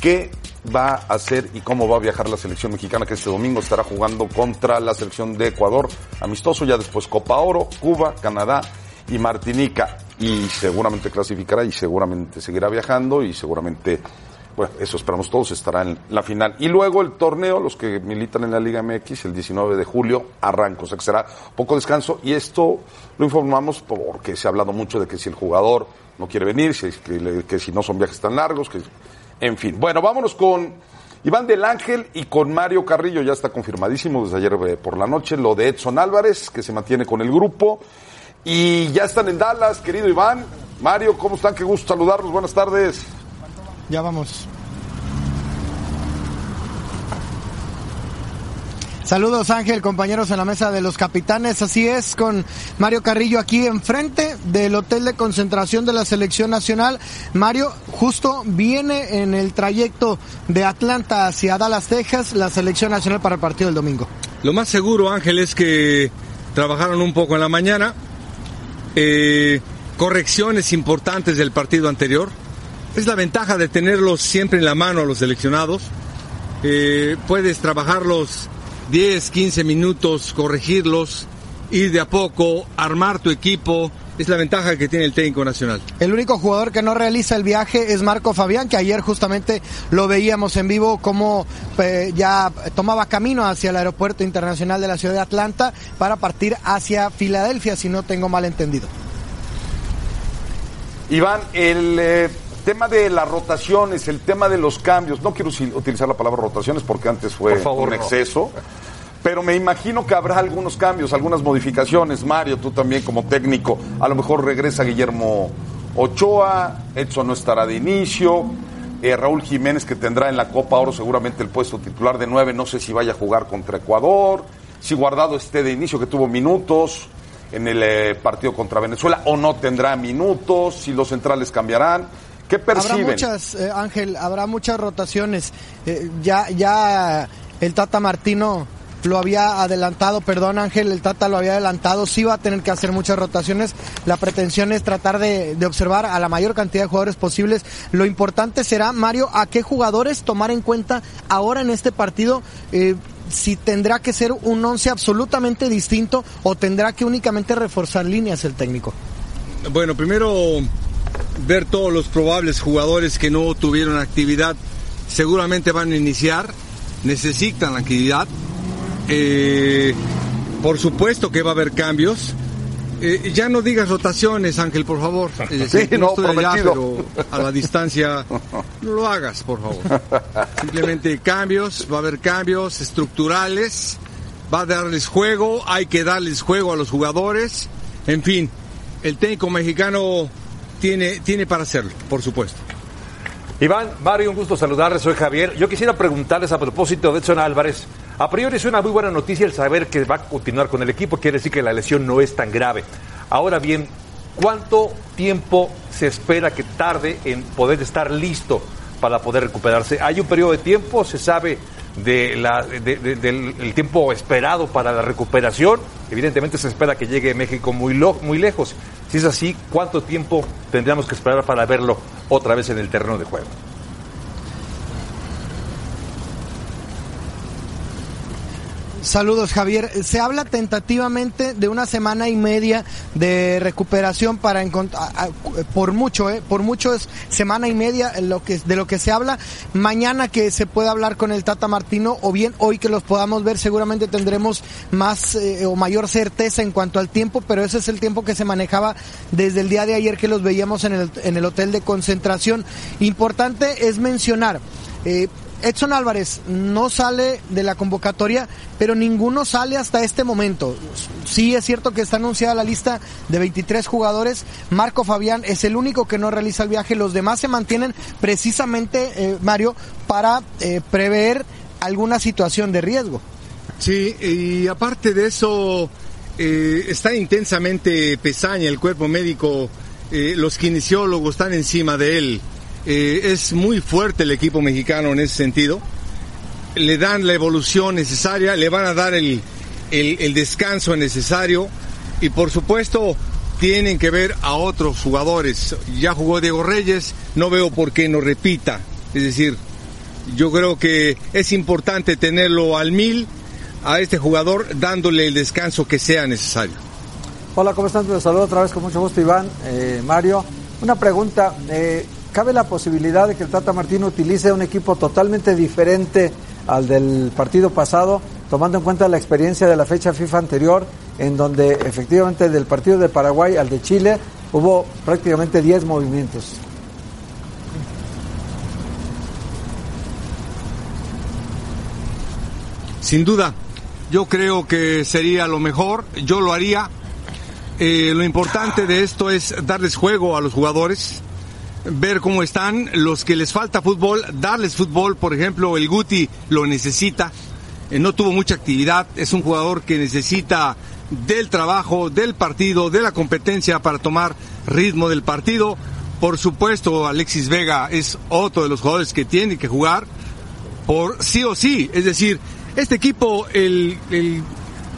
qué 0.00 0.30
va 0.74 0.94
a 0.94 1.12
hacer 1.12 1.50
y 1.52 1.60
cómo 1.60 1.86
va 1.86 1.98
a 1.98 2.00
viajar 2.00 2.30
la 2.30 2.38
selección 2.38 2.72
mexicana 2.72 3.04
que 3.04 3.12
este 3.12 3.28
domingo 3.28 3.60
estará 3.60 3.84
jugando 3.84 4.28
contra 4.28 4.80
la 4.80 4.94
selección 4.94 5.36
de 5.36 5.48
Ecuador, 5.48 5.90
amistoso 6.22 6.64
ya 6.64 6.78
después 6.78 7.06
Copa 7.06 7.36
Oro, 7.36 7.68
Cuba, 7.78 8.14
Canadá 8.14 8.62
y 9.10 9.18
Martinica 9.18 9.98
y 10.18 10.46
seguramente 10.46 11.10
clasificará 11.10 11.64
y 11.64 11.70
seguramente 11.70 12.40
seguirá 12.40 12.70
viajando 12.70 13.22
y 13.22 13.34
seguramente 13.34 14.00
bueno, 14.56 14.72
eso 14.80 14.96
esperamos 14.96 15.28
todos, 15.28 15.50
estará 15.50 15.82
en 15.82 15.98
la 16.08 16.22
final. 16.22 16.56
Y 16.58 16.68
luego 16.68 17.02
el 17.02 17.12
torneo, 17.12 17.60
los 17.60 17.76
que 17.76 18.00
militan 18.00 18.44
en 18.44 18.52
la 18.52 18.60
Liga 18.60 18.82
MX, 18.82 19.26
el 19.26 19.34
19 19.34 19.76
de 19.76 19.84
julio, 19.84 20.26
arranca, 20.40 20.84
o 20.84 20.86
sea 20.86 20.96
que 20.96 21.04
será 21.04 21.26
poco 21.54 21.74
descanso. 21.74 22.20
Y 22.22 22.32
esto 22.32 22.80
lo 23.18 23.24
informamos 23.24 23.82
porque 23.82 24.34
se 24.34 24.48
ha 24.48 24.50
hablado 24.50 24.72
mucho 24.72 24.98
de 24.98 25.06
que 25.06 25.18
si 25.18 25.28
el 25.28 25.34
jugador 25.34 25.86
no 26.18 26.26
quiere 26.26 26.46
venir, 26.46 26.74
si, 26.74 26.90
que, 26.90 27.44
que 27.46 27.58
si 27.58 27.70
no 27.70 27.82
son 27.82 27.98
viajes 27.98 28.18
tan 28.18 28.34
largos, 28.34 28.70
que 28.70 28.80
en 29.40 29.58
fin. 29.58 29.76
Bueno, 29.78 30.00
vámonos 30.00 30.34
con 30.34 30.72
Iván 31.24 31.46
del 31.46 31.64
Ángel 31.64 32.06
y 32.14 32.24
con 32.24 32.52
Mario 32.52 32.86
Carrillo, 32.86 33.20
ya 33.20 33.34
está 33.34 33.50
confirmadísimo 33.50 34.24
desde 34.24 34.38
ayer 34.38 34.54
eh, 34.66 34.76
por 34.78 34.96
la 34.96 35.06
noche, 35.06 35.36
lo 35.36 35.54
de 35.54 35.68
Edson 35.68 35.98
Álvarez, 35.98 36.50
que 36.50 36.62
se 36.62 36.72
mantiene 36.72 37.04
con 37.04 37.20
el 37.20 37.30
grupo. 37.30 37.80
Y 38.44 38.92
ya 38.92 39.04
están 39.04 39.28
en 39.28 39.36
Dallas, 39.36 39.80
querido 39.80 40.08
Iván. 40.08 40.46
Mario, 40.80 41.18
¿cómo 41.18 41.34
están? 41.34 41.54
Qué 41.54 41.64
gusto 41.64 41.88
saludarlos. 41.88 42.30
Buenas 42.30 42.54
tardes. 42.54 43.04
Ya 43.88 44.02
vamos. 44.02 44.46
Saludos 49.06 49.50
Ángel, 49.50 49.82
compañeros 49.82 50.32
en 50.32 50.38
la 50.38 50.44
mesa 50.44 50.72
de 50.72 50.80
los 50.80 50.98
capitanes. 50.98 51.62
Así 51.62 51.86
es, 51.86 52.16
con 52.16 52.44
Mario 52.78 53.04
Carrillo 53.04 53.38
aquí 53.38 53.64
enfrente 53.64 54.36
del 54.46 54.74
hotel 54.74 55.04
de 55.04 55.14
concentración 55.14 55.86
de 55.86 55.92
la 55.92 56.04
selección 56.04 56.50
nacional. 56.50 56.98
Mario 57.32 57.72
justo 57.92 58.42
viene 58.44 59.22
en 59.22 59.34
el 59.34 59.52
trayecto 59.52 60.18
de 60.48 60.64
Atlanta 60.64 61.28
hacia 61.28 61.56
Dallas, 61.56 61.86
Texas, 61.86 62.32
la 62.32 62.50
selección 62.50 62.90
nacional 62.90 63.20
para 63.20 63.36
el 63.36 63.40
partido 63.40 63.68
del 63.68 63.76
domingo. 63.76 64.08
Lo 64.42 64.52
más 64.52 64.68
seguro, 64.68 65.12
Ángel, 65.12 65.38
es 65.38 65.54
que 65.54 66.10
trabajaron 66.56 67.00
un 67.00 67.14
poco 67.14 67.36
en 67.36 67.42
la 67.42 67.48
mañana. 67.48 67.94
Eh, 68.96 69.60
correcciones 69.96 70.72
importantes 70.72 71.36
del 71.36 71.52
partido 71.52 71.88
anterior. 71.88 72.28
Es 72.96 73.06
la 73.06 73.14
ventaja 73.14 73.58
de 73.58 73.68
tenerlos 73.68 74.22
siempre 74.22 74.58
en 74.58 74.64
la 74.64 74.74
mano 74.74 75.02
a 75.02 75.04
los 75.04 75.18
seleccionados. 75.18 75.82
Eh, 76.62 77.18
puedes 77.28 77.58
trabajarlos 77.58 78.48
10, 78.90 79.30
15 79.30 79.64
minutos, 79.64 80.32
corregirlos, 80.32 81.26
ir 81.70 81.92
de 81.92 82.00
a 82.00 82.08
poco, 82.08 82.66
armar 82.78 83.18
tu 83.18 83.28
equipo. 83.28 83.92
Es 84.16 84.30
la 84.30 84.38
ventaja 84.38 84.78
que 84.78 84.88
tiene 84.88 85.04
el 85.04 85.12
técnico 85.12 85.44
nacional. 85.44 85.82
El 86.00 86.14
único 86.14 86.38
jugador 86.38 86.72
que 86.72 86.80
no 86.80 86.94
realiza 86.94 87.36
el 87.36 87.42
viaje 87.42 87.92
es 87.92 88.00
Marco 88.00 88.32
Fabián, 88.32 88.66
que 88.66 88.78
ayer 88.78 89.02
justamente 89.02 89.60
lo 89.90 90.08
veíamos 90.08 90.56
en 90.56 90.66
vivo 90.66 90.96
como 90.96 91.46
eh, 91.76 92.12
ya 92.16 92.50
tomaba 92.74 93.04
camino 93.04 93.44
hacia 93.44 93.68
el 93.68 93.76
aeropuerto 93.76 94.24
internacional 94.24 94.80
de 94.80 94.88
la 94.88 94.96
ciudad 94.96 95.12
de 95.12 95.20
Atlanta 95.20 95.74
para 95.98 96.16
partir 96.16 96.56
hacia 96.64 97.10
Filadelfia, 97.10 97.76
si 97.76 97.90
no 97.90 98.04
tengo 98.04 98.30
mal 98.30 98.46
entendido. 98.46 98.88
Iván, 101.10 101.40
el 101.52 101.98
eh, 102.00 102.30
tema 102.66 102.88
de 102.88 103.08
las 103.08 103.28
rotaciones, 103.28 104.08
el 104.08 104.18
tema 104.18 104.48
de 104.48 104.58
los 104.58 104.80
cambios, 104.80 105.22
no 105.22 105.32
quiero 105.32 105.50
utilizar 105.74 106.08
la 106.08 106.14
palabra 106.14 106.42
rotaciones 106.42 106.82
porque 106.82 107.08
antes 107.08 107.32
fue 107.32 107.54
favor, 107.60 107.84
un 107.84 107.90
no. 107.90 107.94
exceso, 107.94 108.50
pero 109.22 109.40
me 109.40 109.54
imagino 109.54 110.04
que 110.04 110.16
habrá 110.16 110.36
algunos 110.38 110.76
cambios, 110.76 111.12
algunas 111.12 111.42
modificaciones. 111.42 112.24
Mario, 112.24 112.56
tú 112.58 112.72
también 112.72 113.02
como 113.02 113.22
técnico, 113.24 113.78
a 114.00 114.08
lo 114.08 114.16
mejor 114.16 114.44
regresa 114.44 114.82
Guillermo 114.82 115.48
Ochoa, 115.94 116.76
Edson 116.96 117.28
no 117.28 117.34
estará 117.34 117.66
de 117.66 117.76
inicio. 117.76 118.44
eh, 119.00 119.16
Raúl 119.16 119.42
Jiménez 119.42 119.84
que 119.84 119.94
tendrá 119.94 120.28
en 120.28 120.36
la 120.36 120.48
Copa 120.48 120.76
Oro 120.76 120.90
seguramente 120.92 121.44
el 121.44 121.48
puesto 121.50 121.78
titular 121.78 122.18
de 122.18 122.26
nueve, 122.26 122.52
no 122.52 122.66
sé 122.66 122.80
si 122.80 122.92
vaya 122.92 123.12
a 123.12 123.14
jugar 123.14 123.46
contra 123.46 123.78
Ecuador, 123.78 124.42
si 124.80 124.96
Guardado 124.96 125.36
esté 125.36 125.62
de 125.62 125.70
inicio 125.70 126.00
que 126.00 126.06
tuvo 126.06 126.26
minutos 126.26 127.08
en 127.52 127.68
el 127.68 127.80
eh, 127.80 128.16
partido 128.16 128.52
contra 128.52 128.80
Venezuela 128.80 129.22
o 129.26 129.36
no 129.36 129.54
tendrá 129.54 129.94
minutos, 129.94 130.74
si 130.74 130.92
los 130.92 131.08
centrales 131.08 131.52
cambiarán. 131.52 132.08
¿Qué 132.48 132.58
perciben? 132.58 132.92
Habrá 132.92 133.06
muchas, 133.12 133.54
eh, 133.54 133.70
Ángel, 133.74 134.16
habrá 134.16 134.46
muchas 134.46 134.78
rotaciones. 134.78 135.52
Eh, 135.84 136.10
ya, 136.22 136.48
ya 136.50 137.28
el 137.60 137.74
Tata 137.74 138.00
Martino 138.00 138.66
lo 139.04 139.18
había 139.18 139.62
adelantado, 139.62 140.20
perdón 140.20 140.58
Ángel, 140.58 140.90
el 140.90 141.00
Tata 141.00 141.28
lo 141.28 141.36
había 141.36 141.52
adelantado, 141.52 142.06
sí 142.06 142.24
va 142.24 142.34
a 142.34 142.38
tener 142.38 142.62
que 142.62 142.70
hacer 142.70 142.92
muchas 142.92 143.18
rotaciones. 143.18 143.74
La 144.04 144.16
pretensión 144.16 144.72
es 144.72 144.82
tratar 144.82 145.18
de, 145.18 145.54
de 145.54 145.66
observar 145.66 146.06
a 146.06 146.18
la 146.18 146.28
mayor 146.28 146.54
cantidad 146.54 146.84
de 146.84 146.88
jugadores 146.88 147.16
posibles. 147.16 147.64
Lo 147.92 148.04
importante 148.04 148.64
será, 148.64 148.92
Mario, 148.92 149.28
a 149.32 149.46
qué 149.46 149.62
jugadores 149.62 150.22
tomar 150.22 150.50
en 150.50 150.60
cuenta 150.60 151.02
ahora 151.28 151.60
en 151.60 151.70
este 151.70 151.92
partido. 151.92 152.42
eh, 152.72 152.96
si 153.28 153.56
tendrá 153.56 153.98
que 153.98 154.12
ser 154.12 154.32
un 154.32 154.64
once 154.64 154.90
absolutamente 154.90 155.68
distinto 155.68 156.24
o 156.42 156.54
tendrá 156.54 156.92
que 156.92 157.04
únicamente 157.04 157.54
reforzar 157.54 158.04
líneas 158.04 158.44
el 158.44 158.54
técnico. 158.54 158.92
Bueno, 159.72 159.94
primero 159.96 160.60
ver 161.46 161.64
todos 161.64 161.92
los 161.92 162.06
probables 162.08 162.60
jugadores 162.60 163.18
que 163.18 163.30
no 163.30 163.54
tuvieron 163.54 163.98
actividad, 163.98 164.56
seguramente 165.08 165.72
van 165.72 165.92
a 165.92 165.96
iniciar, 165.96 166.52
necesitan 167.04 167.74
la 167.74 167.80
actividad. 167.80 168.26
Eh, 169.08 169.94
por 170.62 170.78
supuesto 170.78 171.30
que 171.30 171.42
va 171.42 171.50
a 171.50 171.54
haber 171.54 171.72
cambios. 171.72 172.34
Eh, 173.00 173.30
ya 173.34 173.48
no 173.50 173.60
digas 173.60 173.90
rotaciones, 173.90 174.58
Ángel, 174.58 174.86
por 174.86 174.98
favor. 175.00 175.30
Es 175.50 175.70
decir, 175.70 175.88
Sí, 175.90 175.98
no, 175.98 176.10
estoy 176.10 176.26
allá, 176.38 176.52
pero 176.54 177.04
a 177.30 177.38
la 177.38 177.52
distancia 177.52 178.24
no 178.80 178.92
lo 178.94 179.06
hagas, 179.06 179.42
por 179.42 179.60
favor. 179.60 179.82
Simplemente 180.60 181.18
cambios, 181.18 181.86
va 181.92 181.96
a 181.96 181.98
haber 181.98 182.18
cambios 182.20 182.80
estructurales, 182.80 183.98
va 184.52 184.60
a 184.60 184.66
darles 184.66 185.06
juego, 185.06 185.62
hay 185.66 185.86
que 185.86 186.04
darles 186.04 186.40
juego 186.40 186.72
a 186.72 186.76
los 186.76 186.88
jugadores. 186.88 187.68
En 188.06 188.22
fin, 188.22 188.48
el 189.02 189.18
técnico 189.18 189.50
mexicano 189.50 190.30
tiene, 190.80 191.20
tiene 191.20 191.46
para 191.46 191.62
hacerlo, 191.62 191.92
por 192.08 192.22
supuesto. 192.22 192.58
Iván, 193.58 193.88
Mario, 194.02 194.30
un 194.30 194.36
gusto 194.36 194.54
saludarles, 194.54 195.00
soy 195.00 195.14
Javier. 195.14 195.56
Yo 195.56 195.66
quisiera 195.68 195.96
preguntarles 195.96 196.52
a 196.52 196.58
propósito 196.58 197.12
de 197.12 197.20
Edson 197.20 197.38
Álvarez. 197.38 197.86
A 198.18 198.28
priori 198.28 198.56
es 198.56 198.64
una 198.66 198.82
muy 198.82 198.90
buena 198.90 199.10
noticia 199.10 199.46
el 199.46 199.52
saber 199.52 199.86
que 199.86 200.04
va 200.04 200.16
a 200.16 200.24
continuar 200.24 200.68
con 200.68 200.82
el 200.82 200.90
equipo, 200.90 201.16
quiere 201.16 201.38
decir 201.38 201.52
que 201.52 201.62
la 201.62 201.72
lesión 201.72 202.06
no 202.06 202.20
es 202.20 202.36
tan 202.36 202.52
grave. 202.52 202.84
Ahora 203.30 203.58
bien, 203.58 203.88
¿cuánto 204.34 204.92
tiempo 205.16 205.70
se 205.90 206.06
espera 206.06 206.50
que 206.50 206.64
tarde 206.64 207.18
en 207.24 207.42
poder 207.42 207.80
estar 207.80 208.10
listo 208.10 208.62
para 209.00 209.20
poder 209.20 209.44
recuperarse? 209.44 210.00
¿Hay 210.02 210.20
un 210.20 210.26
periodo 210.26 210.52
de 210.52 210.58
tiempo? 210.58 211.04
¿Se 211.04 211.16
sabe 211.16 211.58
de 211.96 212.36
la- 212.36 212.62
de- 212.62 212.96
de- 212.96 213.16
del 213.16 213.54
el 213.60 213.74
tiempo 213.74 214.12
esperado 214.12 214.66
para 214.66 214.92
la 214.92 215.02
recuperación? 215.02 215.80
Evidentemente 216.10 216.58
se 216.58 216.68
espera 216.68 216.96
que 216.96 217.06
llegue 217.06 217.34
México 217.34 217.72
muy, 217.72 217.94
lo- 217.94 218.14
muy 218.14 218.38
lejos. 218.38 218.74
Si 219.10 219.18
es 219.18 219.24
así, 219.24 219.56
¿cuánto 219.70 220.02
tiempo 220.02 220.44
tendríamos 220.70 221.06
que 221.06 221.14
esperar 221.14 221.44
para 221.44 221.64
verlo 221.66 221.98
otra 222.28 222.54
vez 222.54 222.68
en 222.70 222.78
el 222.78 222.88
terreno 222.88 223.18
de 223.18 223.24
juego? 223.24 223.46
Saludos, 229.06 229.52
Javier. 229.52 230.02
Se 230.02 230.18
habla 230.18 230.44
tentativamente 230.44 231.54
de 231.54 231.68
una 231.68 231.86
semana 231.86 232.28
y 232.28 232.34
media 232.34 232.84
de 233.14 233.60
recuperación 233.60 234.36
para 234.36 234.62
encontrar, 234.62 235.30
por 235.72 235.92
mucho, 235.92 236.28
eh, 236.28 236.42
por 236.46 236.64
mucho 236.64 236.92
es 236.92 237.08
semana 237.28 237.68
y 237.68 237.74
media 237.74 238.10
en 238.16 238.28
lo 238.28 238.42
que, 238.42 238.58
de 238.58 238.74
lo 238.74 238.88
que 238.88 238.98
se 238.98 239.12
habla. 239.12 239.38
Mañana 239.74 240.26
que 240.26 240.50
se 240.50 240.66
pueda 240.66 240.90
hablar 240.90 241.16
con 241.16 241.30
el 241.30 241.44
Tata 241.44 241.68
Martino 241.68 242.18
o 242.20 242.32
bien 242.32 242.52
hoy 242.58 242.78
que 242.78 242.88
los 242.88 243.04
podamos 243.04 243.44
ver, 243.44 243.58
seguramente 243.58 244.08
tendremos 244.08 244.64
más 244.90 245.36
eh, 245.36 245.66
o 245.66 245.76
mayor 245.76 246.08
certeza 246.08 246.62
en 246.62 246.72
cuanto 246.72 246.98
al 246.98 247.08
tiempo, 247.08 247.42
pero 247.42 247.62
ese 247.62 247.78
es 247.78 247.86
el 247.86 248.00
tiempo 248.00 248.24
que 248.24 248.34
se 248.34 248.44
manejaba 248.44 248.96
desde 249.30 249.60
el 249.60 249.68
día 249.68 249.86
de 249.86 249.94
ayer 249.94 250.16
que 250.16 250.26
los 250.26 250.42
veíamos 250.42 250.82
en 250.82 250.94
el, 250.94 251.10
en 251.22 251.36
el 251.36 251.44
hotel 251.44 251.70
de 251.70 251.80
concentración. 251.80 252.64
Importante 252.98 253.86
es 253.86 253.98
mencionar, 253.98 254.58
eh, 255.04 255.28
Edson 255.62 255.92
Álvarez 255.92 256.40
no 256.48 256.90
sale 256.90 257.40
de 257.50 257.62
la 257.62 257.74
convocatoria, 257.74 258.48
pero 258.78 258.94
ninguno 258.94 259.44
sale 259.44 259.76
hasta 259.76 260.04
este 260.04 260.24
momento. 260.24 260.76
Sí 261.24 261.54
es 261.54 261.64
cierto 261.64 261.92
que 261.92 262.02
está 262.02 262.16
anunciada 262.16 262.54
la 262.54 262.64
lista 262.64 263.00
de 263.28 263.38
23 263.38 263.86
jugadores. 263.86 264.44
Marco 264.70 265.04
Fabián 265.04 265.42
es 265.44 265.64
el 265.64 265.76
único 265.76 266.06
que 266.06 266.18
no 266.18 266.30
realiza 266.30 266.62
el 266.62 266.68
viaje. 266.68 266.94
Los 266.94 267.12
demás 267.12 267.40
se 267.40 267.48
mantienen 267.48 267.94
precisamente, 268.20 269.12
eh, 269.16 269.38
Mario, 269.42 269.74
para 270.06 270.42
eh, 270.60 270.80
prever 270.90 271.44
alguna 271.80 272.18
situación 272.18 272.72
de 272.72 272.80
riesgo. 272.80 273.20
Sí, 273.78 274.16
y 274.20 274.68
aparte 274.68 275.12
de 275.12 275.26
eso, 275.26 275.90
eh, 276.38 276.86
está 276.88 277.14
intensamente 277.14 278.16
pesaña 278.18 278.68
el 278.68 278.78
cuerpo 278.78 279.08
médico, 279.08 279.68
eh, 280.10 280.34
los 280.36 280.58
kinesiólogos 280.58 281.34
están 281.34 281.52
encima 281.52 281.96
de 281.96 282.18
él. 282.18 282.40
Eh, 282.86 283.32
es 283.32 283.52
muy 283.52 283.80
fuerte 283.80 284.22
el 284.22 284.30
equipo 284.30 284.60
mexicano 284.62 285.12
en 285.12 285.20
ese 285.20 285.34
sentido. 285.34 285.80
Le 286.76 286.98
dan 286.98 287.26
la 287.26 287.32
evolución 287.34 287.94
necesaria, 287.96 288.54
le 288.54 288.68
van 288.68 288.84
a 288.86 288.94
dar 288.94 289.14
el, 289.14 289.40
el- 289.90 290.34
descanso 290.34 290.94
necesario 290.96 291.68
y 292.20 292.28
por 292.30 292.50
supuesto 292.50 293.16
tienen 293.58 293.98
que 293.98 294.10
ver 294.10 294.34
a 294.42 294.54
otros 294.54 294.98
jugadores. 295.00 295.74
Ya 295.98 296.12
jugó 296.14 296.40
Diego 296.40 296.62
Reyes, 296.62 297.14
no 297.34 297.48
veo 297.50 297.70
por 297.70 297.92
qué 297.92 298.08
no 298.08 298.20
repita. 298.20 298.80
Es 299.14 299.22
decir, 299.22 299.56
yo 300.36 300.52
creo 300.52 300.78
que 300.78 301.16
es 301.32 301.52
importante 301.52 302.16
tenerlo 302.16 302.76
al 302.76 302.92
mil 302.92 303.26
a 303.84 304.00
este 304.00 304.18
jugador 304.18 304.66
dándole 304.78 305.28
el 305.28 305.34
descanso 305.34 305.88
que 305.88 305.98
sea 305.98 306.26
necesario. 306.26 306.74
Hola, 307.54 307.72
¿cómo 307.72 307.86
están? 307.86 308.04
Te 308.06 308.20
saludo 308.20 308.42
otra 308.42 308.62
vez 308.62 308.72
con 308.72 308.82
mucho 308.82 309.00
gusto, 309.00 309.20
Iván, 309.20 309.48
eh, 309.64 310.02
Mario. 310.04 310.44
Una 310.82 310.94
pregunta, 310.96 311.56
eh, 311.70 312.04
¿cabe 312.36 312.52
la 312.52 312.64
posibilidad 312.64 313.26
de 313.26 313.34
que 313.34 313.44
el 313.44 313.48
Tata 313.48 313.72
Martino 313.72 314.08
utilice 314.08 314.52
un 314.52 314.60
equipo 314.60 314.94
totalmente 314.94 315.56
diferente 315.56 316.30
al 316.66 316.86
del 316.86 317.32
partido 317.34 317.70
pasado, 317.70 318.20
tomando 318.50 318.76
en 318.76 318.84
cuenta 318.84 319.08
la 319.08 319.16
experiencia 319.16 319.66
de 319.66 319.74
la 319.74 319.86
fecha 319.86 320.12
FIFA 320.12 320.36
anterior, 320.36 320.86
en 321.18 321.34
donde 321.38 321.72
efectivamente 321.72 322.50
del 322.50 322.66
partido 322.66 322.98
de 322.98 323.08
Paraguay 323.08 323.56
al 323.56 323.70
de 323.70 323.80
Chile 323.80 324.18
hubo 324.52 324.84
prácticamente 325.06 325.62
10 325.62 325.86
movimientos? 325.86 326.56
Sin 333.00 333.24
duda, 333.24 333.54
yo 334.10 334.26
creo 334.26 334.66
que 334.66 335.06
sería 335.06 335.46
lo 335.46 335.58
mejor, 335.58 336.04
yo 336.22 336.42
lo 336.42 336.52
haría. 336.52 336.90
Eh, 337.78 338.12
lo 338.14 338.24
importante 338.24 338.86
de 338.86 339.02
esto 339.02 339.30
es 339.30 339.54
darles 339.64 339.96
juego 339.96 340.36
a 340.36 340.42
los 340.42 340.52
jugadores, 340.52 341.22
ver 341.90 342.20
cómo 342.20 342.42
están, 342.42 342.90
los 342.94 343.24
que 343.24 343.36
les 343.36 343.52
falta 343.52 343.82
fútbol, 343.82 344.22
darles 344.34 344.74
fútbol, 344.76 345.16
por 345.16 345.34
ejemplo, 345.34 345.76
el 345.76 345.88
Guti 345.88 346.28
lo 346.48 346.66
necesita. 346.66 347.32
eh, 347.90 347.98
no 347.98 348.14
tuvo 348.14 348.32
mucha 348.32 348.54
actividad, 348.54 349.06
es 349.16 349.32
un 349.32 349.42
jugador 349.42 349.82
que 349.82 349.96
necesita 349.98 350.76
del 351.26 351.48
trabajo, 351.48 352.10
del 352.10 352.34
partido, 352.34 352.90
de 352.90 353.00
la 353.00 353.12
competencia 353.12 353.78
para 353.80 353.98
tomar 353.98 354.34
ritmo 354.66 355.08
del 355.08 355.22
partido. 355.22 355.76
Por 356.20 356.36
supuesto, 356.38 357.06
Alexis 357.06 357.48
Vega 357.48 357.88
es 357.90 358.18
otro 358.28 358.62
de 358.64 358.68
los 358.68 358.80
jugadores 358.80 359.12
que 359.12 359.24
tiene 359.24 359.56
que 359.56 359.68
jugar 359.68 360.06
por 360.86 361.22
sí 361.22 361.44
o 361.44 361.54
sí. 361.54 361.90
Es 361.92 362.04
decir, 362.04 362.40
este 362.74 362.96
equipo, 362.96 363.46
el, 363.52 363.96
el- 364.10 364.42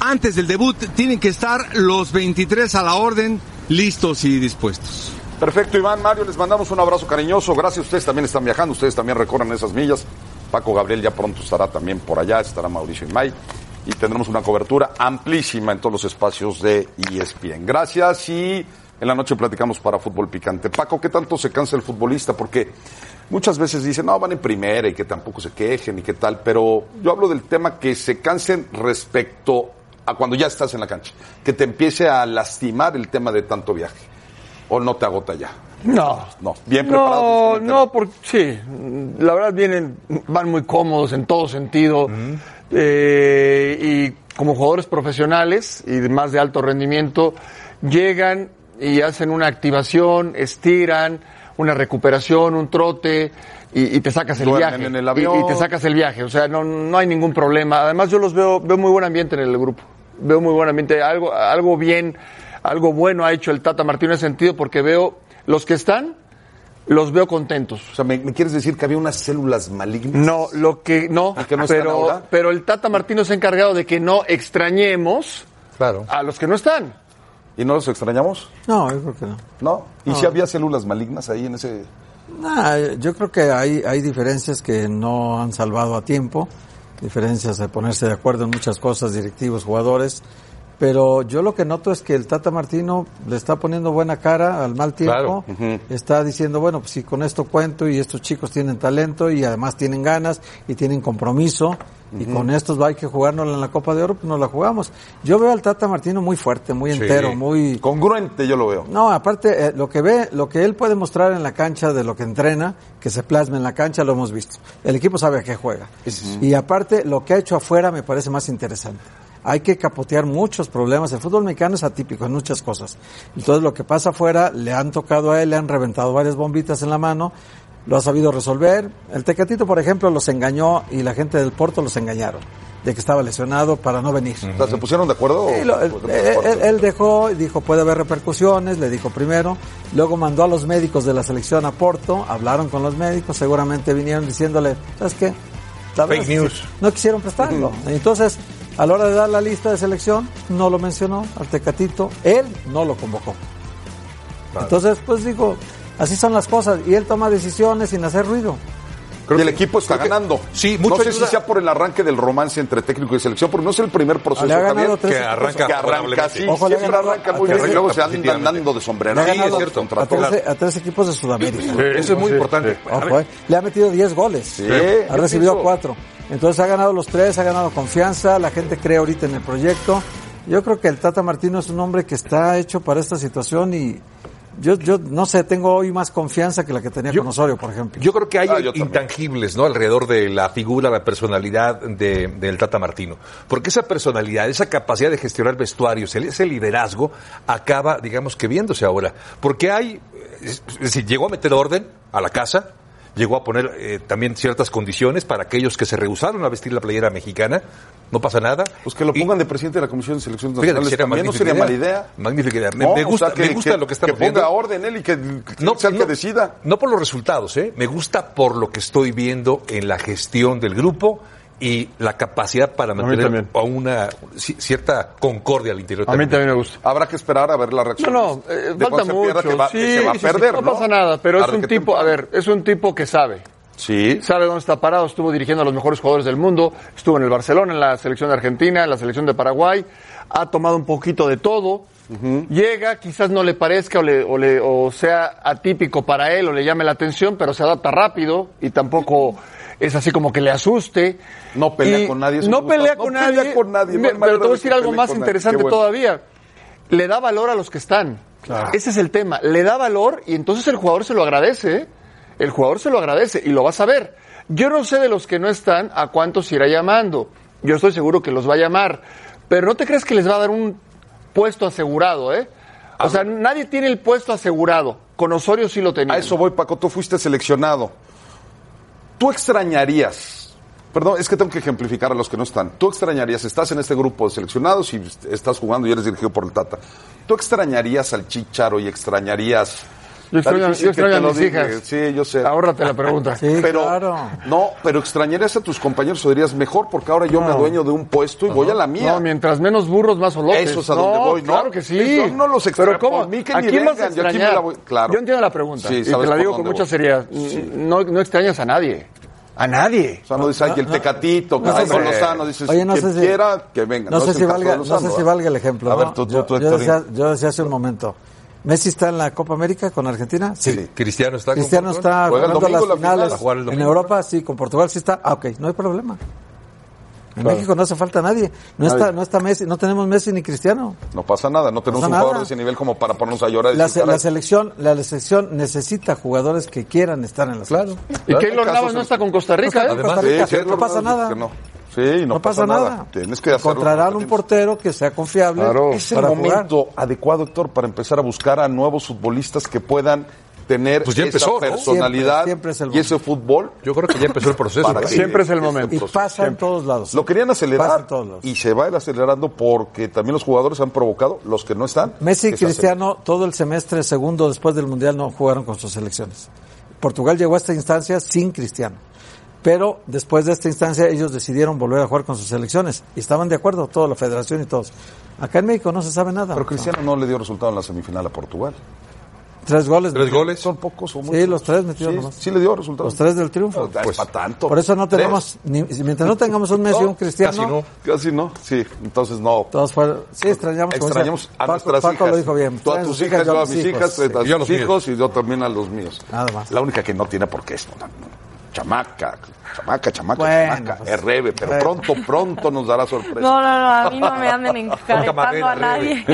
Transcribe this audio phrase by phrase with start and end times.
[0.00, 5.12] antes del debut, tienen que estar los 23 a la orden, listos y dispuestos.
[5.38, 7.54] Perfecto, Iván, Mario, les mandamos un abrazo cariñoso.
[7.54, 10.04] Gracias, ustedes también están viajando, ustedes también recorren esas millas.
[10.50, 13.32] Paco Gabriel ya pronto estará también por allá, estará Mauricio Imay.
[13.86, 17.64] Y tendremos una cobertura amplísima en todos los espacios de ESPN.
[17.64, 18.66] Gracias y
[19.00, 20.70] en la noche platicamos para Fútbol Picante.
[20.70, 22.32] Paco, ¿qué tanto se cansa el futbolista?
[22.32, 22.72] Porque
[23.30, 26.40] muchas veces dicen, no, van en primera y que tampoco se quejen y qué tal.
[26.40, 29.70] Pero yo hablo del tema que se cansen respecto
[30.04, 31.12] a cuando ya estás en la cancha.
[31.44, 34.17] Que te empiece a lastimar el tema de tanto viaje.
[34.68, 35.50] ¿O no te agota ya?
[35.84, 36.18] No.
[36.40, 37.62] No, bien preparados.
[37.62, 38.58] No, no, porque sí,
[39.18, 39.96] la verdad vienen,
[40.26, 42.08] van muy cómodos en todo sentido.
[42.70, 47.34] Eh, y como jugadores profesionales y más de alto rendimiento,
[47.82, 51.20] llegan y hacen una activación, estiran,
[51.56, 53.32] una recuperación, un trote.
[53.72, 54.86] Y, y te sacas el Duermen viaje.
[54.86, 55.44] en el Y-.
[55.44, 56.22] Y, te sacas el viaje.
[56.22, 57.82] O sea, no, no hay ningún problema.
[57.82, 59.82] Además, yo los veo, veo muy buen ambiente en el grupo.
[60.20, 61.02] Veo muy buen ambiente.
[61.02, 62.16] Algo, algo bien,
[62.62, 66.14] algo bueno ha hecho el Tata Martino en ese sentido porque veo los que están,
[66.86, 67.80] los veo contentos.
[67.92, 70.14] O sea, ¿me, me quieres decir que había unas células malignas?
[70.14, 72.22] No, lo que no, ¿Y que no pero, ahora?
[72.30, 75.44] pero el Tata Martino se ha encargado de que no extrañemos
[75.76, 76.04] Claro.
[76.08, 76.94] a los que no están.
[77.56, 78.48] ¿Y no los extrañamos?
[78.66, 79.36] No, yo creo que no.
[79.60, 79.84] ¿No?
[80.04, 81.84] ¿Y si había células malignas ahí en ese...?
[82.40, 86.46] Nah, yo creo que hay, hay diferencias que no han salvado a tiempo,
[87.00, 90.22] diferencias de ponerse de acuerdo en muchas cosas, directivos, jugadores,
[90.78, 94.64] pero yo lo que noto es que el Tata Martino le está poniendo buena cara
[94.64, 95.44] al mal tiempo,
[95.88, 99.76] está diciendo, bueno, pues si con esto cuento y estos chicos tienen talento y además
[99.76, 101.76] tienen ganas y tienen compromiso
[102.18, 104.46] y con estos va hay que jugárnosla en la Copa de Oro, pues nos la
[104.46, 104.90] jugamos.
[105.24, 107.02] Yo veo al Tata Martino muy fuerte, muy Sí.
[107.02, 107.78] entero, muy...
[107.80, 108.86] Congruente yo lo veo.
[108.88, 112.04] No, aparte, eh, lo que ve, lo que él puede mostrar en la cancha de
[112.04, 114.56] lo que entrena, que se plasma en la cancha, lo hemos visto.
[114.84, 115.90] El equipo sabe a qué juega.
[116.40, 119.00] Y aparte, lo que ha hecho afuera me parece más interesante.
[119.44, 121.12] Hay que capotear muchos problemas.
[121.12, 122.96] El fútbol mexicano es atípico en muchas cosas.
[123.36, 126.82] Entonces, lo que pasa afuera, le han tocado a él, le han reventado varias bombitas
[126.82, 127.32] en la mano,
[127.86, 128.90] lo ha sabido resolver.
[129.12, 132.40] El Tecatito, por ejemplo, los engañó y la gente del Porto los engañaron,
[132.84, 134.36] de que estaba lesionado para no venir.
[134.36, 135.48] O sea, ¿se pusieron de acuerdo?
[135.48, 139.56] Sí, lo- él, o- él- él- él dejó, dijo puede haber repercusiones, le dijo primero,
[139.94, 143.94] luego mandó a los médicos de la selección a Porto, hablaron con los médicos, seguramente
[143.94, 145.32] vinieron diciéndole, ¿sabes qué?
[146.18, 146.62] Fake news.
[146.82, 147.72] No quisieron prestarlo.
[147.86, 148.36] Entonces,
[148.78, 152.46] a la hora de dar la lista de selección, no lo mencionó al Tecatito, él
[152.72, 153.34] no lo convocó.
[154.58, 155.56] Entonces, pues digo,
[155.98, 158.56] así son las cosas, y él toma decisiones sin hacer ruido.
[159.36, 160.40] Y el equipo está ganando.
[160.52, 163.50] sí, no mucho sé si sea por el arranque del romance entre técnico y selección,
[163.50, 167.10] porque no es el primer proceso tres que arranca que arranca Ojo, ha siempre ganado
[167.10, 169.24] arrancan a muy bien, y luego se andan dando de sombrero.
[169.24, 169.80] cierto.
[169.80, 170.28] contra a, todos.
[170.28, 171.82] 13, a tres equipos de Sudamérica.
[171.94, 172.78] Eso es muy importante.
[172.90, 173.26] Ojo, eh.
[173.48, 174.46] Le ha metido 10 goles.
[174.46, 174.68] Sí.
[175.08, 175.62] Ha recibido Eso.
[175.62, 175.96] 4.
[176.30, 180.02] Entonces ha ganado los tres, ha ganado confianza, la gente cree ahorita en el proyecto.
[180.46, 183.74] Yo creo que el Tata Martino es un hombre que está hecho para esta situación
[183.74, 184.00] y
[184.60, 187.56] yo, yo no sé, tengo hoy más confianza que la que tenía Yo- con Osorio,
[187.56, 188.00] por ejemplo.
[188.02, 189.64] Yo creo que hay Ah, intangibles, ¿no?
[189.64, 193.16] Alrededor de la figura, la personalidad de- del Tata Martino.
[193.48, 197.10] Porque esa personalidad, esa capacidad de gestionar vestuarios, el- ese liderazgo,
[197.46, 199.12] acaba, digamos que viéndose ahora.
[199.40, 200.00] Porque hay,
[200.42, 202.74] es decir, llegó a meter orden a la casa,
[203.18, 206.80] llegó a poner eh, también ciertas condiciones para aquellos que se rehusaron a vestir la
[206.80, 207.60] playera mexicana,
[208.10, 208.64] no pasa nada.
[208.82, 211.26] Pues que lo Y- pongan de presidente de la Comisión de Selecciones Nacionales sería también
[211.26, 211.64] no sería idea.
[211.64, 212.06] mala idea.
[212.16, 212.70] Magnífica idea.
[212.74, 214.40] Me, No, me o gusta, sea, que- me gusta que- lo que estamos Que ponga
[214.40, 214.50] viendo.
[214.56, 216.54] orden él y que, que sea el que decida.
[216.64, 217.74] No por los resultados, ¿eh?
[217.76, 221.20] Me gusta por lo que estoy viendo en la gestión del grupo
[221.60, 223.48] y la capacidad para mantener también.
[223.52, 226.06] a una ci- cierta concordia al interior.
[226.08, 226.50] A mí también.
[226.50, 226.78] me gusta.
[226.88, 228.12] Habrá que esperar a ver la reacción.
[228.12, 229.40] No, no, eh, falta mucho.
[229.42, 230.72] que va- sí, que se va a sí, sí, perder, no, ¿no?
[230.72, 233.42] pasa nada, pero es un tipo, a ver, es un tipo que sabe.
[233.76, 234.20] Sí.
[234.22, 237.30] Sabe dónde está parado, estuvo dirigiendo a los mejores jugadores del mundo, estuvo en el
[237.30, 239.84] Barcelona, en la selección de Argentina, en la selección de Paraguay,
[240.30, 241.84] ha tomado un poquito de todo,
[242.50, 246.52] llega, quizás no le parezca o, le- o le- o sea atípico para él o
[246.52, 249.36] le llame la atención, pero se adapta rápido y tampoco
[249.80, 251.18] es así como que le asuste.
[251.54, 253.54] No pelea Y con nadie, No pelea No con pelea nadie.
[253.54, 255.76] con nadie, no Me- pero te voy a de decir algo más interesante bueno.
[255.76, 256.22] todavía.
[256.90, 258.18] Le da valor a los que están.
[258.72, 259.40] Ese es el tema.
[259.42, 261.76] Le da valor y entonces el jugador se lo agradece.
[261.76, 261.86] ¿eh?
[262.38, 264.16] El jugador se lo agradece y lo va a saber.
[264.48, 267.30] Yo no sé de los que no están a cuántos irá llamando.
[267.62, 269.02] Yo estoy seguro que los va a llamar.
[269.48, 270.80] Pero no te crees que les va a dar un
[271.34, 272.48] puesto asegurado, ¿eh?
[273.00, 274.98] O sea, nadie tiene el puesto asegurado.
[275.16, 276.14] Con Osorio sí lo tenía.
[276.14, 276.76] A eso voy, Paco.
[276.78, 277.92] Tú fuiste seleccionado.
[279.18, 280.38] ¿Tú extrañarías
[280.92, 282.72] Perdón, es que tengo que ejemplificar a los que no están.
[282.78, 286.44] Tú extrañarías, estás en este grupo de seleccionados y estás jugando y eres dirigido por
[286.44, 286.78] el Tata.
[287.26, 289.84] ¿Tú extrañarías al Chicharo y extrañarías...
[290.30, 291.80] Yo extraño, yo extraño te a mis hijas.
[291.82, 292.44] Sí, yo sé.
[292.46, 293.36] Ahórrate la pregunta.
[293.38, 294.16] Sí, pero claro.
[294.46, 297.90] no, pero extrañarías a tus compañeros o dirías mejor porque ahora yo me adueño de
[297.90, 299.12] un puesto y voy a la mía.
[299.12, 300.70] No, mientras menos burros, más olotes.
[300.70, 301.52] Eso es a donde voy, ¿no?
[301.52, 301.98] Claro que sí.
[301.98, 302.90] Eso no los extraño.
[302.92, 303.18] Pero ¿cómo?
[303.20, 305.12] Por mí que ¿A quién vas a vengan, yo aquí me la voy- claro.
[305.12, 305.88] Yo entiendo la pregunta.
[305.88, 306.88] Sí, y te la digo con mucha voy.
[306.88, 307.26] seriedad.
[307.30, 309.06] No, no extrañas a nadie.
[309.56, 310.20] A nadie.
[310.22, 313.18] O sea, no dices, ay, el tecatito, no con Lozano, dices, Oye, no quien si,
[313.18, 314.08] quiera, que venga.
[314.08, 315.24] No, sé si valga, no sé ¿eh?
[315.24, 315.90] valga el ejemplo.
[315.90, 316.12] A ver, ¿no?
[316.14, 318.14] tú, tú, yo, tú, yo decía, yo decía hace un momento,
[318.64, 320.54] ¿Messi está en la Copa América con Argentina?
[320.56, 320.88] Sí.
[320.94, 322.12] Cristiano está con Cristiano Portugal.
[322.12, 323.12] está Juega el jugando domingo las la final.
[323.12, 323.32] finales.
[323.32, 323.80] Va a jugar el En.
[323.80, 325.20] Europa sí, con Portugal sí está.
[325.22, 326.16] Ah, ok, no hay problema.
[327.36, 328.50] En México no hace falta nadie.
[328.78, 330.96] No está, no está Messi, no tenemos Messi ni Cristiano.
[331.14, 333.48] No pasa nada, no tenemos pasa un jugador de ese nivel como para ponernos a
[333.48, 333.76] llorar.
[333.76, 337.90] La, decir, se- la selección, la selección necesita jugadores que quieran estar en la Claro.
[337.92, 338.20] selección.
[338.22, 339.96] Y Claro, Keylor Navas no está con Costa Rica, No está ¿eh?
[340.02, 341.28] con Costa Sí, Rica, no pasa nada.
[342.06, 342.12] No.
[342.18, 343.06] Sí, no, No pasa nada.
[343.12, 343.52] Tienes que.
[343.52, 345.92] Encontrarán un portero que sea confiable Claro.
[345.92, 346.36] Es el jugar.
[346.36, 350.26] momento adecuado, Héctor, para empezar a buscar a nuevos futbolistas que puedan
[350.66, 351.58] tener Pues ya esa empezó, ¿no?
[351.60, 353.70] personalidad Siempre- siempre es el y ese fútbol.
[353.82, 354.94] Yo creo que ya empezó el proceso.
[355.06, 355.94] Siempre es el momento.
[355.94, 357.14] Y pasa en todos lados.
[357.14, 358.44] Lo querían Pasa acelerar en todos lados.
[358.44, 361.86] y se va a ir acelerando porque también los jugadores han provocado, los que no
[361.86, 362.12] están.
[362.20, 366.50] Messi y Cristiano todo el semestre segundo después del Mundial no jugaron con sus selecciones.
[367.00, 368.96] Portugal llegó a esta instancia sin Cristiano.
[369.62, 373.48] Pero después de esta instancia ellos decidieron volver a jugar con sus selecciones y estaban
[373.48, 374.92] de acuerdo, toda la federación y todos.
[375.40, 376.54] Acá en México no se sabe nada.
[376.54, 378.72] Pero Cristiano no le dio resultado en la semifinal a Portugal.
[379.64, 380.14] Tres goles.
[380.14, 380.58] Tres goles.
[380.60, 381.36] Son pocos o muchos.
[381.38, 382.34] Sí, los tres metieron Sí, nomás.
[382.36, 383.04] sí le dio resultado.
[383.06, 383.90] Los tres del triunfo.
[384.02, 384.66] Pues, para tanto.
[384.66, 387.84] Por eso no tenemos, ni, mientras no tengamos un Messi y un Cristiano, Casi no.
[388.02, 388.52] Casi no.
[388.62, 389.66] Sí, entonces no.
[389.70, 390.94] todos fueron, sí extrañamos.
[390.94, 392.30] Extrañamos a Paco- nuestras Paco hijas.
[392.30, 392.78] lo dijo bien.
[392.78, 394.22] Tú a tus sus hijas, yo a mis hijas, sí.
[394.22, 396.18] a Y yo a tus hijos y yo también a los míos.
[396.32, 396.70] Nada más.
[396.70, 398.06] La única que no tiene por qué es no,
[398.72, 399.38] chamaca,
[399.74, 401.82] chamaca, chamaca, Bueno, chamaca, pues, es rebe, pero bueno.
[401.82, 403.40] pronto, pronto nos dará sorpresa.
[403.40, 406.24] No, no, no, a mí no me anden encaretando a nadie,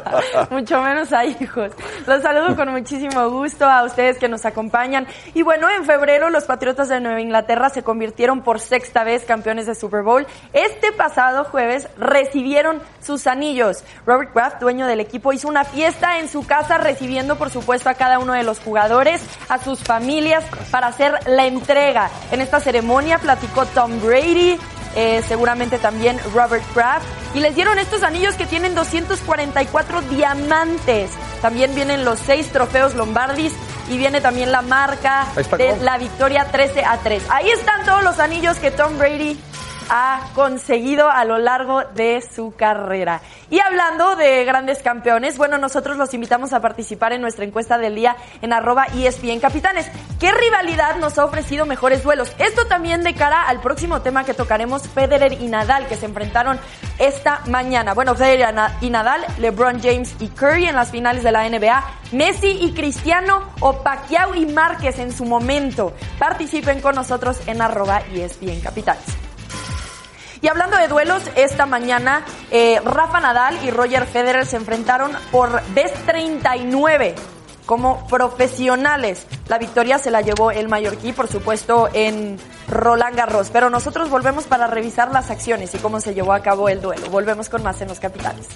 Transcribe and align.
mucho 0.50 0.80
menos 0.82 1.12
a 1.12 1.24
hijos. 1.24 1.72
Los 2.06 2.22
saludo 2.22 2.54
con 2.56 2.70
muchísimo 2.70 3.28
gusto 3.30 3.66
a 3.66 3.84
ustedes 3.84 4.18
que 4.18 4.28
nos 4.28 4.44
acompañan. 4.44 5.06
Y 5.34 5.42
bueno, 5.42 5.68
en 5.70 5.84
febrero 5.84 6.30
los 6.30 6.44
Patriotas 6.44 6.88
de 6.88 7.00
Nueva 7.00 7.20
Inglaterra 7.20 7.70
se 7.70 7.82
convirtieron 7.82 8.42
por 8.42 8.60
sexta 8.60 9.04
vez 9.04 9.24
campeones 9.24 9.66
de 9.66 9.74
Super 9.74 10.02
Bowl. 10.02 10.26
Este 10.52 10.92
pasado 10.92 11.44
jueves 11.44 11.88
recibieron 11.98 12.80
sus 13.00 13.26
anillos. 13.26 13.84
Robert 14.06 14.32
Kraft, 14.32 14.60
dueño 14.60 14.86
del 14.86 15.00
equipo, 15.00 15.32
hizo 15.32 15.48
una 15.48 15.64
fiesta 15.64 16.18
en 16.18 16.28
su 16.28 16.46
casa 16.46 16.78
recibiendo 16.78 17.36
por 17.36 17.50
supuesto 17.50 17.88
a 17.88 17.94
cada 17.94 18.18
uno 18.18 18.32
de 18.32 18.42
los 18.42 18.60
jugadores, 18.60 19.22
a 19.48 19.58
sus 19.58 19.80
familias 19.80 20.44
para 20.70 20.88
hacer 20.88 21.14
la 21.26 21.46
entrega. 21.46 21.79
En 22.30 22.42
esta 22.42 22.60
ceremonia 22.60 23.18
platicó 23.18 23.64
Tom 23.64 24.02
Brady, 24.02 24.58
eh, 24.94 25.22
seguramente 25.26 25.78
también 25.78 26.20
Robert 26.34 26.62
Kraft, 26.74 27.06
y 27.34 27.40
les 27.40 27.54
dieron 27.54 27.78
estos 27.78 28.02
anillos 28.02 28.34
que 28.34 28.44
tienen 28.44 28.74
244 28.74 30.02
diamantes. 30.02 31.10
También 31.40 31.74
vienen 31.74 32.04
los 32.04 32.18
seis 32.18 32.52
trofeos 32.52 32.94
Lombardis 32.94 33.54
y 33.88 33.96
viene 33.96 34.20
también 34.20 34.52
la 34.52 34.60
marca 34.60 35.26
de 35.56 35.76
la 35.78 35.96
victoria 35.96 36.44
13 36.52 36.84
a 36.84 36.98
3. 36.98 37.22
Ahí 37.30 37.48
están 37.48 37.84
todos 37.86 38.04
los 38.04 38.18
anillos 38.18 38.58
que 38.58 38.70
Tom 38.70 38.98
Brady 38.98 39.38
ha 39.90 40.30
conseguido 40.34 41.10
a 41.10 41.24
lo 41.24 41.38
largo 41.38 41.82
de 41.94 42.22
su 42.22 42.54
carrera. 42.54 43.20
Y 43.50 43.58
hablando 43.58 44.14
de 44.14 44.44
grandes 44.44 44.78
campeones, 44.78 45.36
bueno, 45.36 45.58
nosotros 45.58 45.96
los 45.96 46.14
invitamos 46.14 46.52
a 46.52 46.60
participar 46.60 47.12
en 47.12 47.20
nuestra 47.20 47.44
encuesta 47.44 47.76
del 47.76 47.96
día 47.96 48.16
en 48.40 48.52
arroba 48.52 48.86
ESPN 48.94 49.40
Capitanes. 49.40 49.90
¿Qué 50.20 50.30
rivalidad 50.30 50.96
nos 50.96 51.18
ha 51.18 51.24
ofrecido 51.24 51.66
mejores 51.66 52.04
duelos? 52.04 52.32
Esto 52.38 52.66
también 52.66 53.02
de 53.02 53.14
cara 53.14 53.42
al 53.42 53.60
próximo 53.60 54.00
tema 54.00 54.24
que 54.24 54.32
tocaremos, 54.32 54.88
Federer 54.88 55.32
y 55.32 55.48
Nadal, 55.48 55.88
que 55.88 55.96
se 55.96 56.06
enfrentaron 56.06 56.60
esta 56.98 57.40
mañana. 57.48 57.92
Bueno, 57.92 58.14
Federer 58.14 58.54
y 58.80 58.90
Nadal, 58.90 59.26
LeBron 59.38 59.82
James 59.82 60.14
y 60.20 60.28
Curry 60.28 60.66
en 60.66 60.76
las 60.76 60.90
finales 60.90 61.24
de 61.24 61.32
la 61.32 61.48
NBA, 61.48 61.84
Messi 62.12 62.58
y 62.60 62.72
Cristiano 62.74 63.42
o 63.58 63.82
Pacquiao 63.82 64.36
y 64.36 64.46
Márquez 64.46 65.00
en 65.00 65.12
su 65.12 65.24
momento. 65.24 65.92
Participen 66.18 66.80
con 66.80 66.94
nosotros 66.94 67.40
en 67.46 67.60
arroba 67.60 68.02
ESPN 68.12 68.60
Capitanes. 68.60 69.29
Y 70.42 70.48
hablando 70.48 70.76
de 70.78 70.88
duelos, 70.88 71.22
esta 71.36 71.66
mañana 71.66 72.24
eh, 72.50 72.80
Rafa 72.84 73.20
Nadal 73.20 73.58
y 73.64 73.70
Roger 73.70 74.06
Federer 74.06 74.46
se 74.46 74.56
enfrentaron 74.56 75.12
por 75.30 75.62
vez 75.74 75.92
39 76.06 77.14
como 77.66 78.06
profesionales. 78.08 79.26
La 79.48 79.58
victoria 79.58 79.98
se 79.98 80.10
la 80.10 80.22
llevó 80.22 80.50
el 80.50 80.68
mallorquí, 80.68 81.12
por 81.12 81.28
supuesto, 81.28 81.88
en 81.92 82.38
Roland 82.68 83.16
Garros. 83.16 83.50
Pero 83.50 83.70
nosotros 83.70 84.10
volvemos 84.10 84.44
para 84.44 84.66
revisar 84.66 85.12
las 85.12 85.30
acciones 85.30 85.74
y 85.74 85.78
cómo 85.78 86.00
se 86.00 86.14
llevó 86.14 86.32
a 86.32 86.40
cabo 86.40 86.68
el 86.68 86.80
duelo. 86.80 87.08
Volvemos 87.10 87.48
con 87.48 87.62
más 87.62 87.80
en 87.80 87.88
los 87.88 88.00
capitales. 88.00 88.48